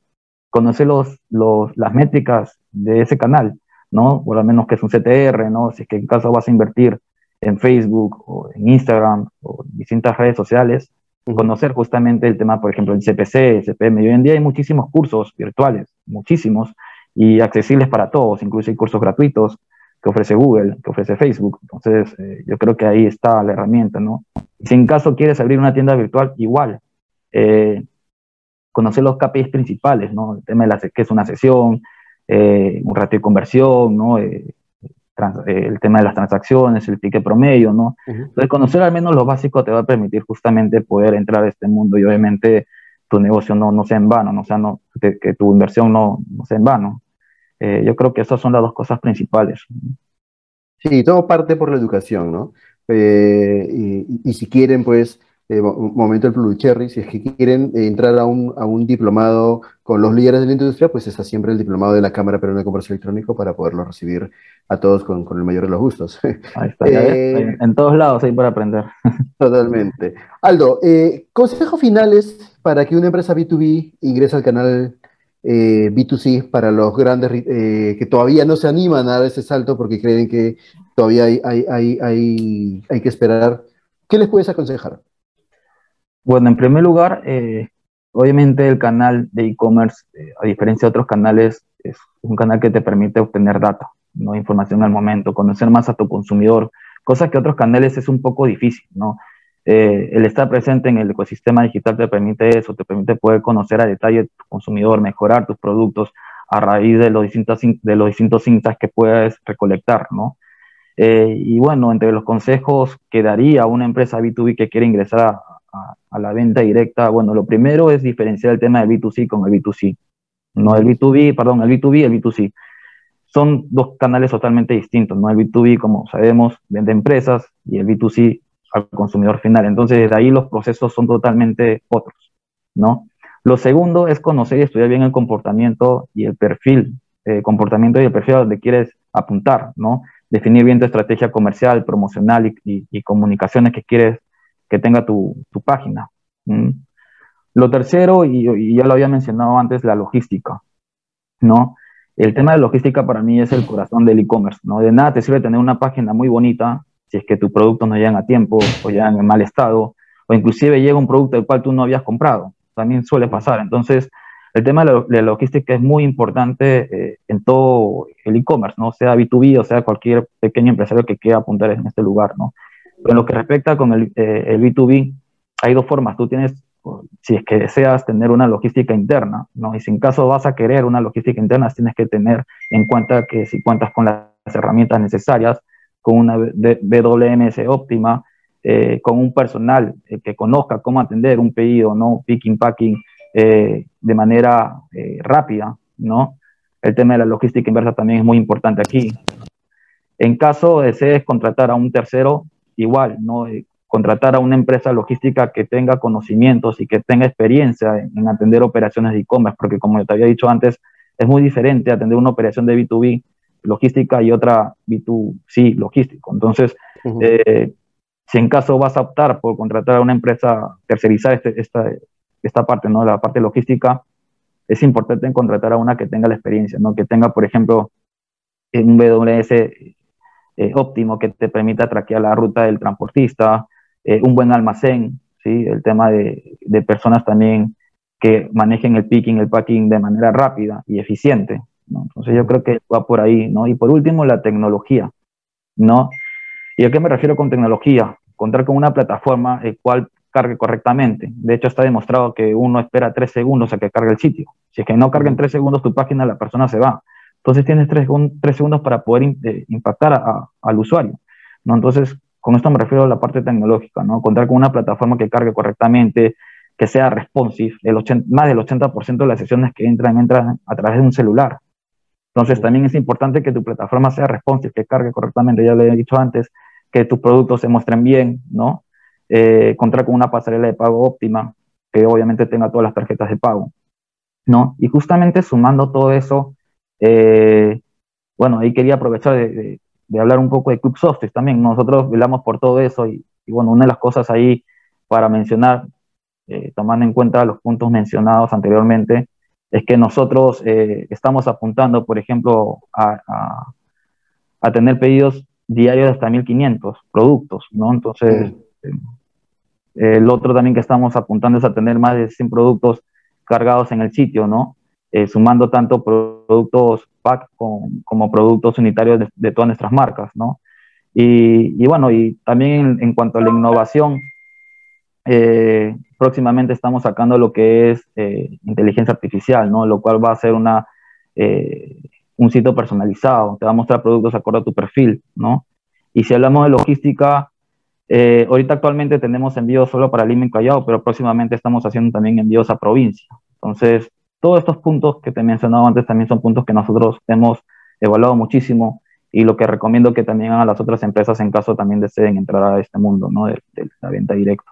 conocer 0.49 0.87
los, 0.87 1.19
los, 1.29 1.77
las 1.77 1.93
métricas 1.93 2.59
de 2.73 3.01
ese 3.03 3.19
canal, 3.19 3.59
¿no? 3.91 4.23
Por 4.25 4.37
lo 4.37 4.45
menos 4.45 4.67
que 4.67 4.77
es 4.77 4.83
un 4.83 4.89
CTR, 4.89 5.51
¿no? 5.51 5.73
Si 5.73 5.83
es 5.83 5.89
que 5.89 5.97
en 5.97 6.07
caso 6.07 6.33
vas 6.33 6.49
a 6.49 6.51
invertir 6.51 6.99
en 7.41 7.59
Facebook 7.59 8.23
o 8.27 8.51
en 8.55 8.69
Instagram 8.69 9.29
o 9.43 9.65
en 9.65 9.79
distintas 9.79 10.17
redes 10.17 10.37
sociales, 10.37 10.91
conocer 11.25 11.73
justamente 11.73 12.27
el 12.27 12.37
tema, 12.37 12.61
por 12.61 12.73
ejemplo, 12.73 12.95
el 12.95 13.01
CPC, 13.01 13.35
el 13.35 13.65
CPM. 13.65 14.03
Y 14.03 14.09
hoy 14.09 14.15
en 14.15 14.23
día 14.23 14.33
hay 14.35 14.41
muchísimos 14.41 14.91
cursos 14.91 15.33
virtuales, 15.37 15.89
muchísimos, 16.07 16.73
y 17.15 17.41
accesibles 17.41 17.89
para 17.89 18.11
todos, 18.11 18.43
incluso 18.43 18.71
hay 18.71 18.77
cursos 18.77 19.01
gratuitos 19.01 19.59
que 20.03 20.09
ofrece 20.09 20.35
Google, 20.35 20.77
que 20.83 20.91
ofrece 20.91 21.17
Facebook. 21.17 21.59
Entonces, 21.63 22.15
eh, 22.19 22.43
yo 22.47 22.57
creo 22.57 22.77
que 22.77 22.87
ahí 22.87 23.07
está 23.07 23.43
la 23.43 23.53
herramienta, 23.53 24.01
¿no? 24.01 24.25
Y 24.59 24.67
si 24.67 24.75
en 24.75 24.87
caso 24.87 25.15
quieres 25.15 25.41
abrir 25.41 25.59
una 25.59 25.75
tienda 25.75 25.95
virtual, 25.95 26.33
igual. 26.39 26.81
Eh, 27.33 27.85
conocer 28.73 29.03
los 29.05 29.19
KPIs 29.19 29.49
principales, 29.49 30.13
¿no? 30.15 30.37
El 30.37 30.45
tema 30.45 30.65
de 30.65 30.69
la, 30.69 30.79
qué 30.79 31.03
es 31.03 31.11
una 31.11 31.27
sesión, 31.27 31.83
eh, 32.29 32.81
un 32.85 32.95
ratio 32.95 33.19
de 33.19 33.23
conversión, 33.23 33.97
¿no? 33.97 34.19
Eh, 34.19 34.55
eh, 35.47 35.67
el 35.67 35.81
tema 35.81 35.99
de 35.99 36.05
las 36.05 36.15
transacciones, 36.15 36.89
el 36.89 37.01
ticket 37.01 37.23
promedio, 37.23 37.73
¿no? 37.73 37.97
Uh 38.07 38.13
-huh. 38.13 38.25
Entonces, 38.27 38.49
conocer 38.49 38.83
al 38.83 38.93
menos 38.93 39.15
lo 39.15 39.25
básico 39.25 39.65
te 39.65 39.71
va 39.71 39.81
a 39.81 39.87
permitir 39.87 40.23
justamente 40.23 40.81
poder 40.81 41.15
entrar 41.15 41.45
a 41.45 41.49
este 41.49 41.69
mundo 41.69 41.99
y 41.99 42.05
obviamente 42.05 42.67
tu 43.09 43.21
negocio 43.21 43.55
no, 43.55 43.73
no 43.73 43.85
sea 43.85 43.97
en 43.97 44.09
vano, 44.09 44.33
no 44.33 44.45
sea, 44.45 44.57
no, 44.57 44.81
que, 45.01 45.19
que 45.19 45.35
tu 45.35 45.53
inversión 45.53 45.93
no, 45.93 46.21
no, 46.31 46.45
sea 46.45 46.57
en 46.57 46.65
vano. 46.65 47.03
Eh, 47.59 47.83
yo 47.85 47.95
creo 47.97 48.15
que 48.15 48.21
esas 48.23 48.41
son 48.41 48.53
las 48.53 48.63
dos 48.63 48.73
cosas 48.73 49.01
principales. 49.01 49.67
Sí, 50.79 51.05
todo 51.05 51.27
parte 51.27 51.57
por 51.57 51.71
la 51.71 51.77
educación, 51.77 52.33
¿no? 52.33 52.53
Eh, 52.89 53.69
y, 53.71 54.21
y, 54.25 54.33
si 54.33 54.49
quieren, 54.49 54.83
pues, 54.85 55.21
eh, 55.51 55.61
momento 55.61 56.29
el 56.29 56.33
Blue 56.33 56.55
Cherry, 56.55 56.89
si 56.89 57.01
es 57.01 57.09
que 57.09 57.23
quieren 57.23 57.73
entrar 57.75 58.17
a 58.19 58.25
un, 58.25 58.55
a 58.57 58.65
un 58.65 58.87
diplomado 58.87 59.63
con 59.83 60.01
los 60.01 60.15
líderes 60.15 60.41
de 60.41 60.47
la 60.47 60.53
industria, 60.53 60.91
pues 60.91 61.09
está 61.09 61.25
siempre 61.25 61.51
el 61.51 61.59
diplomado 61.59 61.93
de 61.93 62.01
la 62.01 62.13
Cámara 62.13 62.39
Peruana 62.39 62.61
de 62.61 62.65
Comercio 62.65 62.93
Electrónico 62.93 63.35
para 63.35 63.55
poderlo 63.55 63.85
recibir 63.85 64.31
a 64.69 64.77
todos 64.79 65.03
con, 65.03 65.25
con 65.25 65.39
el 65.39 65.45
mayor 65.45 65.65
de 65.65 65.71
los 65.71 65.81
gustos. 65.81 66.21
Ahí 66.55 66.69
está, 66.69 66.87
eh, 66.87 67.57
en 67.61 67.75
todos 67.75 67.97
lados 67.97 68.23
hay 68.23 68.31
para 68.31 68.49
aprender. 68.49 68.85
Totalmente. 69.39 70.15
Aldo, 70.41 70.79
eh, 70.83 71.27
consejos 71.33 71.81
finales 71.81 72.57
para 72.63 72.85
que 72.85 72.97
una 72.97 73.07
empresa 73.07 73.35
B2B 73.35 73.95
ingrese 74.01 74.37
al 74.37 74.45
canal 74.45 74.95
eh, 75.43 75.91
B2C 75.91 76.51
para 76.51 76.71
los 76.71 76.95
grandes 76.97 77.31
eh, 77.33 77.97
que 77.99 78.07
todavía 78.07 78.45
no 78.45 78.57
se 78.57 78.69
animan 78.69 79.09
a 79.09 79.19
dar 79.19 79.25
ese 79.25 79.43
salto 79.43 79.77
porque 79.77 80.01
creen 80.01 80.29
que 80.29 80.59
todavía 80.95 81.25
hay, 81.25 81.41
hay, 81.43 81.65
hay, 81.69 81.99
hay, 82.01 82.83
hay 82.89 83.01
que 83.01 83.09
esperar. 83.09 83.65
¿Qué 84.09 84.19
les 84.19 84.29
puedes 84.29 84.49
aconsejar? 84.49 85.01
Bueno, 86.25 86.49
en 86.49 86.57
primer 86.57 86.83
lugar, 86.83 87.23
eh, 87.25 87.69
obviamente 88.13 88.69
el 88.69 88.79
canal 88.79 89.29
de 89.33 89.47
e-commerce, 89.47 90.05
eh, 90.13 90.33
a 90.41 90.47
diferencia 90.47 90.87
de 90.87 90.91
otros 90.91 91.07
canales, 91.07 91.65
es 91.83 91.97
un 92.23 92.37
canal 92.37 92.61
que 92.61 92.71
te 92.71 92.83
permite 92.83 93.21
obtener 93.21 93.59
data, 93.59 93.89
no 94.15 94.35
información 94.35 94.83
al 94.83 94.91
momento, 94.91 95.33
conocer 95.35 95.71
más 95.71 95.89
a 95.89 95.95
tu 95.95 96.09
consumidor, 96.09 96.71
cosa 97.05 97.31
que 97.31 97.39
otros 97.39 97.57
canales 97.57 97.97
es 97.97 98.09
un 98.09 98.21
poco 98.21 98.47
difícil, 98.47 98.87
¿no? 98.95 99.19
Eh, 99.65 100.11
el 100.13 100.27
estar 100.27 100.49
presente 100.49 100.89
en 100.89 100.99
el 100.99 101.11
ecosistema 101.11 101.63
digital 101.63 101.97
te 101.97 102.09
permite 102.09 102.59
eso, 102.59 102.75
te 102.75 102.85
permite 102.85 103.17
poder 103.17 103.43
conocer 103.43 103.81
a 103.81 103.87
detalle 103.87 104.25
tu 104.25 104.45
consumidor, 104.49 105.01
mejorar 105.01 105.47
tus 105.47 105.59
productos 105.59 106.13
a 106.49 106.61
raíz 106.61 106.99
de 106.99 107.11
los 107.11 107.23
distintos, 107.23 107.61
de 107.63 107.97
los 107.97 108.09
distintos 108.09 108.47
insights 108.49 108.79
que 108.79 108.89
puedes 108.89 109.39
recolectar, 109.45 110.09
¿no? 110.11 110.37
Eh, 110.97 111.35
y 111.37 111.59
bueno, 111.61 111.93
entre 111.93 112.13
los 112.13 112.25
consejos 112.25 112.99
que 113.11 113.23
daría 113.23 113.63
a 113.63 113.67
una 113.67 113.85
empresa 113.85 114.21
B2B 114.21 114.57
que 114.57 114.69
quiere 114.69 114.87
ingresar 114.87 115.21
a, 115.21 115.43
a, 115.73 116.19
la 116.19 116.33
venta 116.33 116.61
directa, 116.61 117.09
bueno, 117.09 117.35
lo 117.35 117.45
primero 117.45 117.91
es 117.91 118.03
diferenciar 118.03 118.55
el 118.55 118.61
tema 118.61 118.85
del 118.85 119.01
B2C 119.01 119.27
con 119.27 119.47
el 119.47 119.61
B2C. 119.61 119.97
No 120.55 120.77
el 120.77 120.85
B2B, 120.85 121.37
perdón, 121.37 121.63
el 121.63 121.81
B2B 121.81 121.99
y 121.99 122.03
el 122.05 122.13
B2C. 122.13 122.53
Son 123.27 123.67
dos 123.71 123.97
canales 123.99 124.31
totalmente 124.31 124.75
distintos, 124.75 125.17
¿no? 125.17 125.31
El 125.31 125.37
B2B, 125.37 125.79
como 125.79 126.07
sabemos, 126.11 126.57
vende 126.69 126.93
empresas 126.93 127.47
y 127.65 127.79
el 127.79 127.87
B2C 127.87 128.41
al 128.73 128.89
consumidor 128.89 129.41
final. 129.41 129.65
Entonces, 129.67 129.99
desde 129.99 130.17
ahí 130.17 130.31
los 130.31 130.49
procesos 130.49 130.93
son 130.93 131.07
totalmente 131.07 131.83
otros, 131.89 132.33
¿no? 132.75 133.07
Lo 133.43 133.57
segundo 133.57 134.09
es 134.09 134.21
conocer 134.21 134.59
y 134.59 134.63
estudiar 134.63 134.89
bien 134.89 135.03
el 135.03 135.13
comportamiento 135.13 136.09
y 136.15 136.25
el 136.25 136.37
perfil, 136.37 137.01
eh, 137.25 137.43
comportamiento 137.43 138.01
y 138.01 138.05
el 138.05 138.13
perfil 138.13 138.35
a 138.35 138.39
donde 138.39 138.61
quieres 138.61 138.95
apuntar, 139.13 139.73
¿no? 139.77 140.03
Definir 140.29 140.65
bien 140.65 140.79
tu 140.79 140.85
estrategia 140.85 141.31
comercial, 141.33 141.85
promocional 141.85 142.55
y, 142.65 143.03
comunicaciones 143.03 143.73
que 143.73 143.83
quieres 143.83 144.19
que 144.71 144.79
tenga 144.79 145.05
tu, 145.05 145.37
página. 145.65 146.09
Lo 147.55 147.71
tercero, 147.71 148.25
y, 148.25 148.75
ya 148.75 148.85
lo 148.85 148.95
había 148.95 149.09
mencionado 149.09 149.59
antes, 149.59 149.85
la 149.85 149.95
logística, 149.95 150.63
¿no? 151.41 151.77
El 152.17 152.35
tema 152.35 152.53
de 152.53 152.59
logística 152.59 153.05
para 153.07 153.23
mí 153.23 153.41
es 153.41 153.53
el 153.53 153.67
corazón 153.67 154.05
del 154.05 154.21
e-commerce, 154.21 154.61
¿no? 154.63 154.79
De 154.81 154.93
nada 154.93 155.13
te 155.13 155.23
sirve 155.23 155.41
tener 155.41 155.59
una 155.59 155.79
página 155.79 156.13
muy 156.13 156.29
bonita 156.29 156.85
si 157.09 157.17
es 157.17 157.25
que 157.27 157.37
tus 157.37 157.51
productos 157.51 157.89
no 157.89 157.97
llegan 157.97 158.17
a 158.17 158.25
tiempo 158.25 158.59
o 158.85 158.91
llegan 158.91 159.19
en 159.19 159.27
mal 159.27 159.43
estado, 159.43 159.97
o 160.29 160.35
inclusive 160.35 160.81
llega 160.81 160.97
un 160.97 161.09
producto 161.09 161.37
del 161.37 161.47
cual 161.47 161.63
tú 161.63 161.73
no 161.73 161.83
habías 161.83 162.03
comprado 162.03 162.55
también 162.81 163.05
suele 163.05 163.29
pasar. 163.29 163.61
Entonces, 163.61 164.11
el 164.55 164.65
tema 164.65 164.85
de 164.85 165.05
la, 165.09 165.23
logística 165.23 165.75
es 165.75 165.81
muy 165.81 166.03
importante 166.03 166.89
eh, 166.91 167.19
en 167.29 167.45
todo 167.45 168.07
el 168.25 168.37
e-commerce, 168.37 168.77
¿no? 168.79 168.91
Sea 168.93 169.15
B2B 169.15 169.59
o 169.61 169.65
sea 169.65 169.83
cualquier 169.83 170.29
pequeño 170.41 170.71
empresario 170.71 171.05
que 171.05 171.19
quiera 171.19 171.39
apuntar 171.39 171.71
en 171.71 171.87
este 171.87 172.03
lugar, 172.03 172.33
¿no? 172.37 172.53
En 173.05 173.17
lo 173.17 173.25
que 173.25 173.35
respecta 173.35 173.77
con 173.77 173.93
el, 173.93 174.13
eh, 174.15 174.45
el 174.47 174.61
B2B, 174.61 175.15
hay 175.63 175.75
dos 175.75 175.87
formas. 175.87 176.17
Tú 176.17 176.29
tienes, 176.29 176.63
si 177.23 177.37
es 177.37 177.45
que 177.45 177.59
deseas 177.59 178.05
tener 178.05 178.31
una 178.31 178.47
logística 178.47 178.95
interna, 178.95 179.47
¿no? 179.55 179.75
Y 179.75 179.81
si 179.81 179.91
en 179.91 179.99
caso 179.99 180.27
vas 180.27 180.47
a 180.47 180.55
querer 180.55 180.85
una 180.85 181.01
logística 181.01 181.41
interna, 181.41 181.69
tienes 181.71 181.95
que 181.95 182.07
tener 182.07 182.45
en 182.71 182.87
cuenta 182.87 183.27
que 183.27 183.47
si 183.47 183.63
cuentas 183.63 183.93
con 183.93 184.05
las 184.07 184.27
herramientas 184.47 185.01
necesarias, 185.01 185.61
con 186.01 186.17
una 186.17 186.37
WMS 186.37 187.59
óptima, 187.69 188.25
eh, 188.63 189.01
con 189.03 189.19
un 189.19 189.33
personal 189.33 189.95
eh, 190.07 190.21
que 190.23 190.35
conozca 190.35 190.81
cómo 190.81 191.01
atender 191.01 191.39
un 191.39 191.53
pedido, 191.53 191.95
¿no? 191.95 192.23
Picking, 192.27 192.59
packing, 192.59 193.03
de 193.33 194.15
manera 194.15 194.75
rápida, 195.21 195.77
¿no? 195.99 196.35
El 196.83 196.97
tema 196.97 197.15
de 197.15 197.19
la 197.19 197.27
logística 197.27 197.71
inversa 197.71 197.93
también 197.93 198.19
es 198.19 198.25
muy 198.25 198.37
importante 198.37 198.81
aquí. 198.81 199.13
En 200.19 200.37
caso 200.37 200.81
desees 200.81 201.25
contratar 201.25 201.71
a 201.71 201.75
un 201.75 201.93
tercero, 201.93 202.45
igual, 202.83 203.19
¿no? 203.21 203.47
contratar 203.87 204.37
a 204.37 204.39
una 204.39 204.55
empresa 204.55 204.93
logística 204.93 205.51
que 205.51 205.65
tenga 205.65 205.99
conocimientos 205.99 206.81
y 206.81 206.87
que 206.87 207.01
tenga 207.01 207.27
experiencia 207.27 207.99
en, 207.99 208.17
en 208.17 208.29
atender 208.29 208.63
operaciones 208.63 209.13
de 209.13 209.21
e-commerce, 209.21 209.57
porque 209.59 209.81
como 209.81 210.05
te 210.05 210.13
había 210.13 210.27
dicho 210.27 210.49
antes, 210.49 210.79
es 211.19 211.27
muy 211.27 211.43
diferente 211.43 211.93
atender 211.93 212.17
una 212.17 212.31
operación 212.31 212.67
de 212.67 212.77
B2B 212.77 213.23
logística 213.63 214.23
y 214.23 214.33
otra 214.33 214.75
B2C 214.87 215.75
logístico. 215.75 216.33
Entonces, 216.33 216.75
si 217.05 218.39
en 218.39 218.49
caso 218.49 218.79
vas 218.79 218.97
a 218.97 219.03
optar 219.03 219.41
por 219.41 219.57
contratar 219.57 219.97
a 219.97 220.01
una 220.01 220.13
empresa 220.13 220.77
tercerizar 220.87 221.35
este, 221.35 221.61
esta, 221.61 221.91
esta 222.43 222.65
parte, 222.65 222.89
¿no? 222.89 223.05
la 223.05 223.21
parte 223.21 223.41
logística, 223.41 224.03
es 224.69 224.83
importante 224.83 225.33
contratar 225.33 225.73
a 225.73 225.77
una 225.77 225.97
que 225.97 226.07
tenga 226.07 226.29
la 226.29 226.35
experiencia, 226.35 226.79
¿no? 226.79 226.95
que 226.95 227.05
tenga, 227.05 227.33
por 227.33 227.45
ejemplo, 227.45 227.91
un 228.73 228.97
WS 228.97 229.53
eh, 230.61 230.73
óptimo 230.75 231.19
que 231.19 231.31
te 231.31 231.49
permita 231.49 231.89
traquear 231.89 232.21
la 232.21 232.35
ruta 232.35 232.65
del 232.65 232.79
transportista, 232.79 233.67
eh, 234.05 234.21
un 234.23 234.35
buen 234.35 234.53
almacén, 234.53 235.21
¿sí? 235.43 235.65
el 235.67 235.83
tema 235.83 236.11
de, 236.11 236.59
de, 236.61 236.83
personas 236.83 237.25
también 237.25 237.77
que 238.21 238.49
manejen 238.53 238.97
el 238.97 239.07
picking, 239.07 239.39
el 239.39 239.49
packing 239.49 239.89
de 239.89 239.99
manera 239.99 240.33
rápida 240.33 240.83
y 240.87 240.99
eficiente. 240.99 241.63
¿no? 241.87 242.03
Entonces 242.03 242.35
yo 242.35 242.47
creo 242.47 242.63
que 242.63 242.79
va 242.93 243.07
por 243.07 243.21
ahí. 243.21 243.49
¿no? 243.49 243.67
Y 243.67 243.75
por 243.75 243.91
último, 243.91 244.25
la 244.25 244.43
tecnología. 244.43 245.11
¿no? 245.77 246.11
¿Y 246.77 246.85
a 246.85 246.91
qué 246.91 247.01
me 247.01 247.09
refiero 247.09 247.37
con 247.37 247.49
tecnología? 247.49 248.17
contar 248.41 248.65
con 248.65 248.75
una 248.75 248.95
plataforma 248.95 249.61
el 249.63 249.79
cual 249.83 250.09
cargue 250.31 250.57
correctamente. 250.57 251.29
De 251.31 251.53
hecho, 251.53 251.69
está 251.69 251.83
demostrado 251.83 252.33
que 252.33 252.55
uno 252.55 252.81
espera 252.81 253.13
tres 253.13 253.33
segundos 253.33 253.71
a 253.75 253.77
que 253.77 253.91
cargue 253.91 254.13
el 254.13 254.19
sitio. 254.19 254.47
Si 254.71 254.81
es 254.81 254.87
que 254.87 254.97
no 254.97 255.11
carga 255.11 255.29
en 255.29 255.37
tres 255.37 255.53
segundos 255.53 255.83
tu 255.83 255.93
página, 255.93 256.25
la 256.25 256.39
persona 256.39 256.67
se 256.67 256.79
va. 256.79 257.03
Entonces 257.41 257.65
tienes 257.65 257.89
tres, 257.89 258.07
segundos 258.57 258.81
para 258.83 259.03
poder 259.03 259.35
eh, 259.45 259.65
impactar 259.69 260.23
al 260.63 260.79
usuario. 260.79 261.19
¿no? 261.65 261.75
Entonces, 261.75 262.17
con 262.39 262.55
esto 262.55 262.71
me 262.71 262.79
refiero 262.79 263.05
a 263.05 263.09
la 263.09 263.21
parte 263.21 263.43
tecnológica, 263.43 264.03
¿no? 264.03 264.21
Contar 264.23 264.47
con 264.47 264.57
una 264.57 264.73
plataforma 264.73 265.19
que 265.19 265.29
cargue 265.29 265.53
correctamente, 265.53 266.37
que 266.77 266.87
sea 266.87 267.11
responsive. 267.11 267.77
El 267.83 267.95
más 268.29 268.49
del 268.49 268.59
80% 268.59 269.17
de 269.19 269.27
las 269.27 269.39
sesiones 269.39 269.73
que 269.75 269.87
entran, 269.87 270.19
entran 270.19 270.59
a 270.67 270.77
través 270.77 271.01
de 271.01 271.07
un 271.07 271.13
celular. 271.13 271.59
Entonces, 272.35 272.61
también 272.61 272.85
es 272.87 272.95
importante 272.95 273.43
que 273.43 273.53
tu 273.53 273.63
plataforma 273.63 274.11
sea 274.11 274.27
responsive, 274.27 274.73
que 274.75 274.87
cargue 274.87 275.13
correctamente, 275.13 275.65
ya 275.65 275.75
lo 275.75 275.83
he 275.83 275.97
dicho 275.97 276.19
antes, 276.19 276.51
que 276.91 277.05
tus 277.05 277.19
productos 277.21 277.61
se 277.61 277.69
muestren 277.69 278.03
bien, 278.03 278.43
¿no? 278.51 278.85
Eh, 279.29 279.75
contar 279.77 280.05
con 280.05 280.15
una 280.15 280.31
pasarela 280.31 280.69
de 280.69 280.75
pago 280.75 281.03
óptima, 281.03 281.55
que 281.93 282.07
obviamente 282.07 282.47
tenga 282.47 282.71
todas 282.71 282.85
las 282.85 282.95
tarjetas 282.95 283.29
de 283.31 283.37
pago, 283.37 283.73
¿no? 284.47 284.77
Y 284.79 284.89
justamente 284.89 285.43
sumando 285.43 285.93
todo 285.93 286.13
eso, 286.13 286.55
eh, 287.01 287.81
bueno, 288.37 288.61
ahí 288.61 288.73
quería 288.73 288.95
aprovechar 288.95 289.35
de, 289.35 289.81
hablar 290.19 290.39
un 290.39 290.49
poco 290.49 290.71
de 290.71 290.81
Club 290.81 290.97
Software 290.99 291.33
también. 291.33 291.63
Nosotros 291.63 292.11
velamos 292.11 292.43
por 292.43 292.59
todo 292.59 292.81
eso 292.81 293.07
y, 293.07 293.25
bueno, 293.47 293.73
una 293.73 293.85
de 293.85 293.89
las 293.89 293.99
cosas 293.99 294.31
ahí 294.31 294.65
para 295.09 295.29
mencionar, 295.29 295.87
eh, 296.47 296.73
tomando 296.75 297.05
en 297.05 297.13
cuenta 297.13 297.45
los 297.45 297.61
puntos 297.61 297.91
mencionados 297.91 298.53
anteriormente, 298.53 299.29
es 299.71 299.85
que 299.87 299.97
nosotros 299.97 300.63
estamos 300.65 301.47
apuntando, 301.47 302.05
por 302.05 302.19
ejemplo, 302.19 302.79
a, 302.93 303.21
a 304.61 304.73
tener 304.73 304.99
pedidos 304.99 305.47
diario 305.67 306.05
de 306.05 306.11
hasta 306.11 306.29
1500 306.29 306.99
productos, 307.13 307.67
¿no? 307.71 307.93
Entonces, 307.93 308.53
eh, 308.83 310.17
el 310.17 310.29
otro 310.29 310.53
también 310.55 310.75
que 310.75 310.81
estamos 310.81 311.15
apuntando 311.17 311.59
es 311.59 311.65
a 311.65 311.73
tener 311.73 311.99
más 311.99 312.17
de 312.17 312.29
100 312.29 312.51
productos 312.51 313.03
cargados 313.45 313.93
en 313.93 314.03
el 314.03 314.13
sitio, 314.13 314.47
¿no? 314.47 314.77
Eh, 315.13 315.27
sumando 315.27 315.71
tanto 315.71 316.05
productos 316.05 317.09
pack 317.23 317.49
como, 317.57 318.31
productos 318.31 318.79
unitarios 318.79 319.29
de, 319.35 319.53
todas 319.53 319.67
nuestras 319.67 319.93
marcas, 319.93 320.31
¿no? 320.35 320.61
Y, 321.13 321.85
bueno, 321.87 322.11
y 322.11 322.39
también 322.45 322.99
en, 323.01 323.15
cuanto 323.15 323.39
a 323.39 323.41
la 323.43 323.51
innovación, 323.51 324.21
eh, 325.25 325.97
próximamente 326.17 326.73
estamos 326.73 327.03
sacando 327.03 327.37
lo 327.37 327.53
que 327.53 327.91
es 327.91 328.07
inteligencia 328.65 329.13
artificial, 329.13 329.71
¿no? 329.71 329.87
Lo 329.87 330.01
cual 330.01 330.25
va 330.25 330.31
a 330.31 330.37
ser 330.37 330.55
una, 330.55 330.87
un 332.37 332.51
sitio 332.51 332.75
personalizado, 332.75 333.57
te 333.59 333.65
va 333.65 333.73
a 333.73 333.75
mostrar 333.75 334.03
productos 334.03 334.35
acorde 334.35 334.59
a 334.59 334.65
tu 334.65 334.73
perfil, 334.73 335.23
¿no? 335.35 335.67
Y 336.15 336.25
si 336.25 336.35
hablamos 336.35 336.65
de 336.65 336.71
logística, 336.71 337.51
eh, 338.09 338.45
ahorita 338.49 338.75
actualmente 338.75 339.21
tenemos 339.21 339.57
envíos 339.57 339.89
solo 339.89 340.11
para 340.11 340.25
Lima 340.25 340.47
y 340.47 340.51
Callao, 340.51 340.85
pero 340.85 341.03
próximamente 341.03 341.55
estamos 341.55 341.87
haciendo 341.87 342.11
también 342.11 342.41
envíos 342.41 342.69
a 342.69 342.77
provincia. 342.77 343.29
Entonces, 343.55 344.11
todos 344.41 344.59
estos 344.59 344.79
puntos 344.79 345.21
que 345.23 345.33
te 345.33 345.41
he 345.41 345.45
mencionado 345.45 345.87
antes 345.87 346.07
también 346.07 346.29
son 346.29 346.41
puntos 346.41 346.65
que 346.65 346.73
nosotros 346.73 347.19
hemos 347.27 347.59
evaluado 348.01 348.35
muchísimo 348.37 349.03
y 349.33 349.45
lo 349.45 349.57
que 349.57 349.67
recomiendo 349.67 350.13
que 350.13 350.25
también 350.25 350.53
hagan 350.53 350.67
las 350.67 350.81
otras 350.81 351.03
empresas 351.03 351.39
en 351.41 351.51
caso 351.51 351.77
también 351.77 352.01
deseen 352.01 352.37
entrar 352.37 352.63
a 352.63 352.81
este 352.81 352.99
mundo, 352.99 353.29
¿no? 353.31 353.47
de 353.47 353.61
la 354.01 354.11
venta 354.11 354.35
directa. 354.35 354.71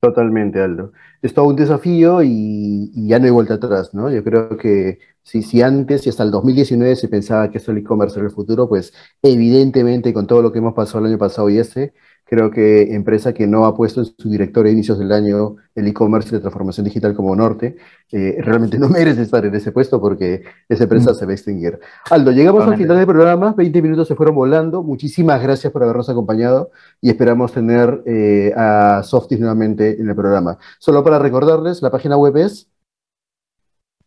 Totalmente, 0.00 0.60
Aldo. 0.60 0.92
Es 1.22 1.32
todo 1.32 1.46
un 1.46 1.54
desafío 1.54 2.24
y, 2.24 2.90
ya 3.06 3.20
no 3.20 3.26
hay 3.26 3.30
vuelta 3.30 3.54
atrás, 3.54 3.94
¿no? 3.94 4.10
Yo 4.10 4.24
creo 4.24 4.56
que 4.56 4.98
si, 5.22 5.42
si 5.42 5.62
antes 5.62 6.04
y 6.04 6.10
hasta 6.10 6.24
el 6.24 6.32
2019 6.32 6.96
se 6.96 7.06
pensaba 7.06 7.48
que 7.52 7.58
esto 7.58 7.70
el 7.70 7.78
e-commerce 7.78 8.18
era 8.18 8.26
el 8.26 8.34
futuro, 8.34 8.68
pues 8.68 8.92
evidentemente 9.22 10.12
con 10.12 10.26
todo 10.26 10.42
lo 10.42 10.50
que 10.50 10.58
hemos 10.58 10.74
pasado 10.74 11.04
el 11.04 11.12
año 11.12 11.18
pasado 11.18 11.48
y 11.50 11.58
este, 11.58 11.94
Creo 12.32 12.50
que 12.50 12.94
empresa 12.94 13.34
que 13.34 13.46
no 13.46 13.66
ha 13.66 13.76
puesto 13.76 14.00
en 14.00 14.06
su 14.06 14.30
directorio 14.30 14.70
a 14.70 14.72
inicios 14.72 14.98
del 14.98 15.12
año 15.12 15.56
el 15.74 15.86
e-commerce 15.86 16.30
y 16.30 16.32
la 16.32 16.40
transformación 16.40 16.86
digital 16.86 17.14
como 17.14 17.36
norte, 17.36 17.76
eh, 18.10 18.38
realmente 18.40 18.78
no 18.78 18.88
merece 18.88 19.20
estar 19.20 19.44
en 19.44 19.54
ese 19.54 19.70
puesto 19.70 20.00
porque 20.00 20.42
esa 20.66 20.84
empresa 20.84 21.10
mm. 21.10 21.14
se 21.14 21.26
va 21.26 21.32
a 21.32 21.34
extinguir. 21.34 21.78
Aldo, 22.08 22.32
llegamos 22.32 22.66
al 22.66 22.78
final 22.78 22.96
del 22.96 23.06
programa, 23.06 23.52
20 23.52 23.82
minutos 23.82 24.08
se 24.08 24.14
fueron 24.14 24.34
volando. 24.34 24.82
Muchísimas 24.82 25.42
gracias 25.42 25.70
por 25.74 25.82
habernos 25.82 26.08
acompañado 26.08 26.70
y 27.02 27.10
esperamos 27.10 27.52
tener 27.52 28.02
eh, 28.06 28.54
a 28.56 29.02
Softis 29.02 29.38
nuevamente 29.38 30.00
en 30.00 30.08
el 30.08 30.16
programa. 30.16 30.56
Solo 30.78 31.04
para 31.04 31.18
recordarles, 31.18 31.82
la 31.82 31.90
página 31.90 32.16
web 32.16 32.34
es 32.38 32.66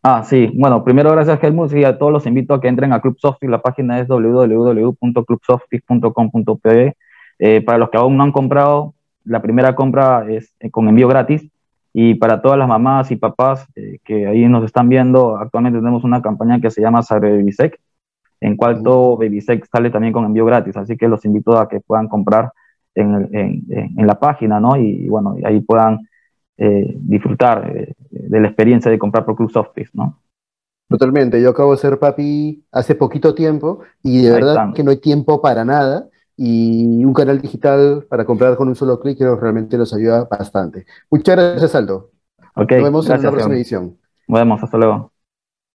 Ah, 0.02 0.24
sí. 0.24 0.50
Bueno, 0.56 0.82
primero 0.82 1.12
gracias 1.12 1.38
Helmut 1.40 1.72
y 1.74 1.84
a 1.84 1.96
todos 1.96 2.12
los 2.12 2.26
invito 2.26 2.54
a 2.54 2.60
que 2.60 2.66
entren 2.66 2.92
a 2.92 3.00
Club 3.00 3.18
Softis. 3.20 3.48
La 3.48 3.62
página 3.62 4.00
es 4.00 4.08
www.clubsoftis.com.pe 4.08 6.96
eh, 7.38 7.60
para 7.60 7.78
los 7.78 7.90
que 7.90 7.98
aún 7.98 8.16
no 8.16 8.24
han 8.24 8.32
comprado, 8.32 8.94
la 9.24 9.42
primera 9.42 9.74
compra 9.74 10.26
es 10.28 10.54
eh, 10.60 10.70
con 10.70 10.88
envío 10.88 11.08
gratis. 11.08 11.48
Y 11.98 12.14
para 12.16 12.42
todas 12.42 12.58
las 12.58 12.68
mamás 12.68 13.10
y 13.10 13.16
papás 13.16 13.66
eh, 13.74 13.98
que 14.04 14.26
ahí 14.26 14.46
nos 14.48 14.64
están 14.64 14.88
viendo, 14.90 15.38
actualmente 15.38 15.78
tenemos 15.78 16.04
una 16.04 16.20
campaña 16.20 16.60
que 16.60 16.70
se 16.70 16.82
llama 16.82 17.02
Sagrebisec, 17.02 17.80
en 18.40 18.56
cual 18.56 18.82
todo 18.82 19.16
Babysex 19.16 19.66
sale 19.70 19.88
también 19.90 20.12
con 20.12 20.26
envío 20.26 20.44
gratis, 20.44 20.76
así 20.76 20.96
que 20.98 21.08
los 21.08 21.24
invito 21.24 21.58
a 21.58 21.68
que 21.68 21.80
puedan 21.80 22.08
comprar 22.08 22.52
en, 22.94 23.64
en, 23.70 24.06
la 24.06 24.18
página, 24.18 24.58
¿no? 24.60 24.76
Y, 24.76 25.08
bueno, 25.08 25.36
ahí 25.44 25.60
puedan 25.60 26.08
eh, 26.58 26.94
disfrutar 26.98 27.70
eh, 27.74 27.94
de 28.10 28.40
la 28.40 28.48
experiencia 28.48 28.90
de 28.90 28.98
comprar 28.98 29.24
por 29.24 29.36
Club 29.36 29.50
Softies, 29.50 29.94
¿no? 29.94 30.18
Totalmente, 30.88 31.40
yo 31.42 31.50
acabo 31.50 31.72
de 31.72 31.78
ser 31.78 31.98
papi 31.98 32.64
hace 32.70 32.94
poquito 32.94 33.34
tiempo 33.34 33.80
y 34.02 34.22
de 34.22 34.30
verdad 34.30 34.72
que 34.72 34.84
no 34.84 34.92
hay 34.92 34.98
tiempo 34.98 35.42
para 35.42 35.64
nada 35.64 36.08
y 36.36 37.04
un 37.04 37.14
canal 37.14 37.40
digital 37.40 38.06
para 38.08 38.24
comprar 38.24 38.56
con 38.56 38.68
un 38.68 38.76
solo 38.76 39.00
clic 39.00 39.18
creo 39.18 39.36
realmente 39.36 39.78
nos 39.78 39.94
ayuda 39.94 40.24
bastante. 40.24 40.86
Muchas 41.10 41.36
gracias, 41.36 41.74
Aldo. 41.74 42.10
nos 42.54 42.66
vemos 42.66 43.08
en 43.08 43.22
la 43.22 43.30
próxima 43.30 43.54
edición. 43.54 43.96
Nos 44.28 44.40
vemos, 44.40 44.62
hasta 44.62 44.76
luego. 44.76 45.15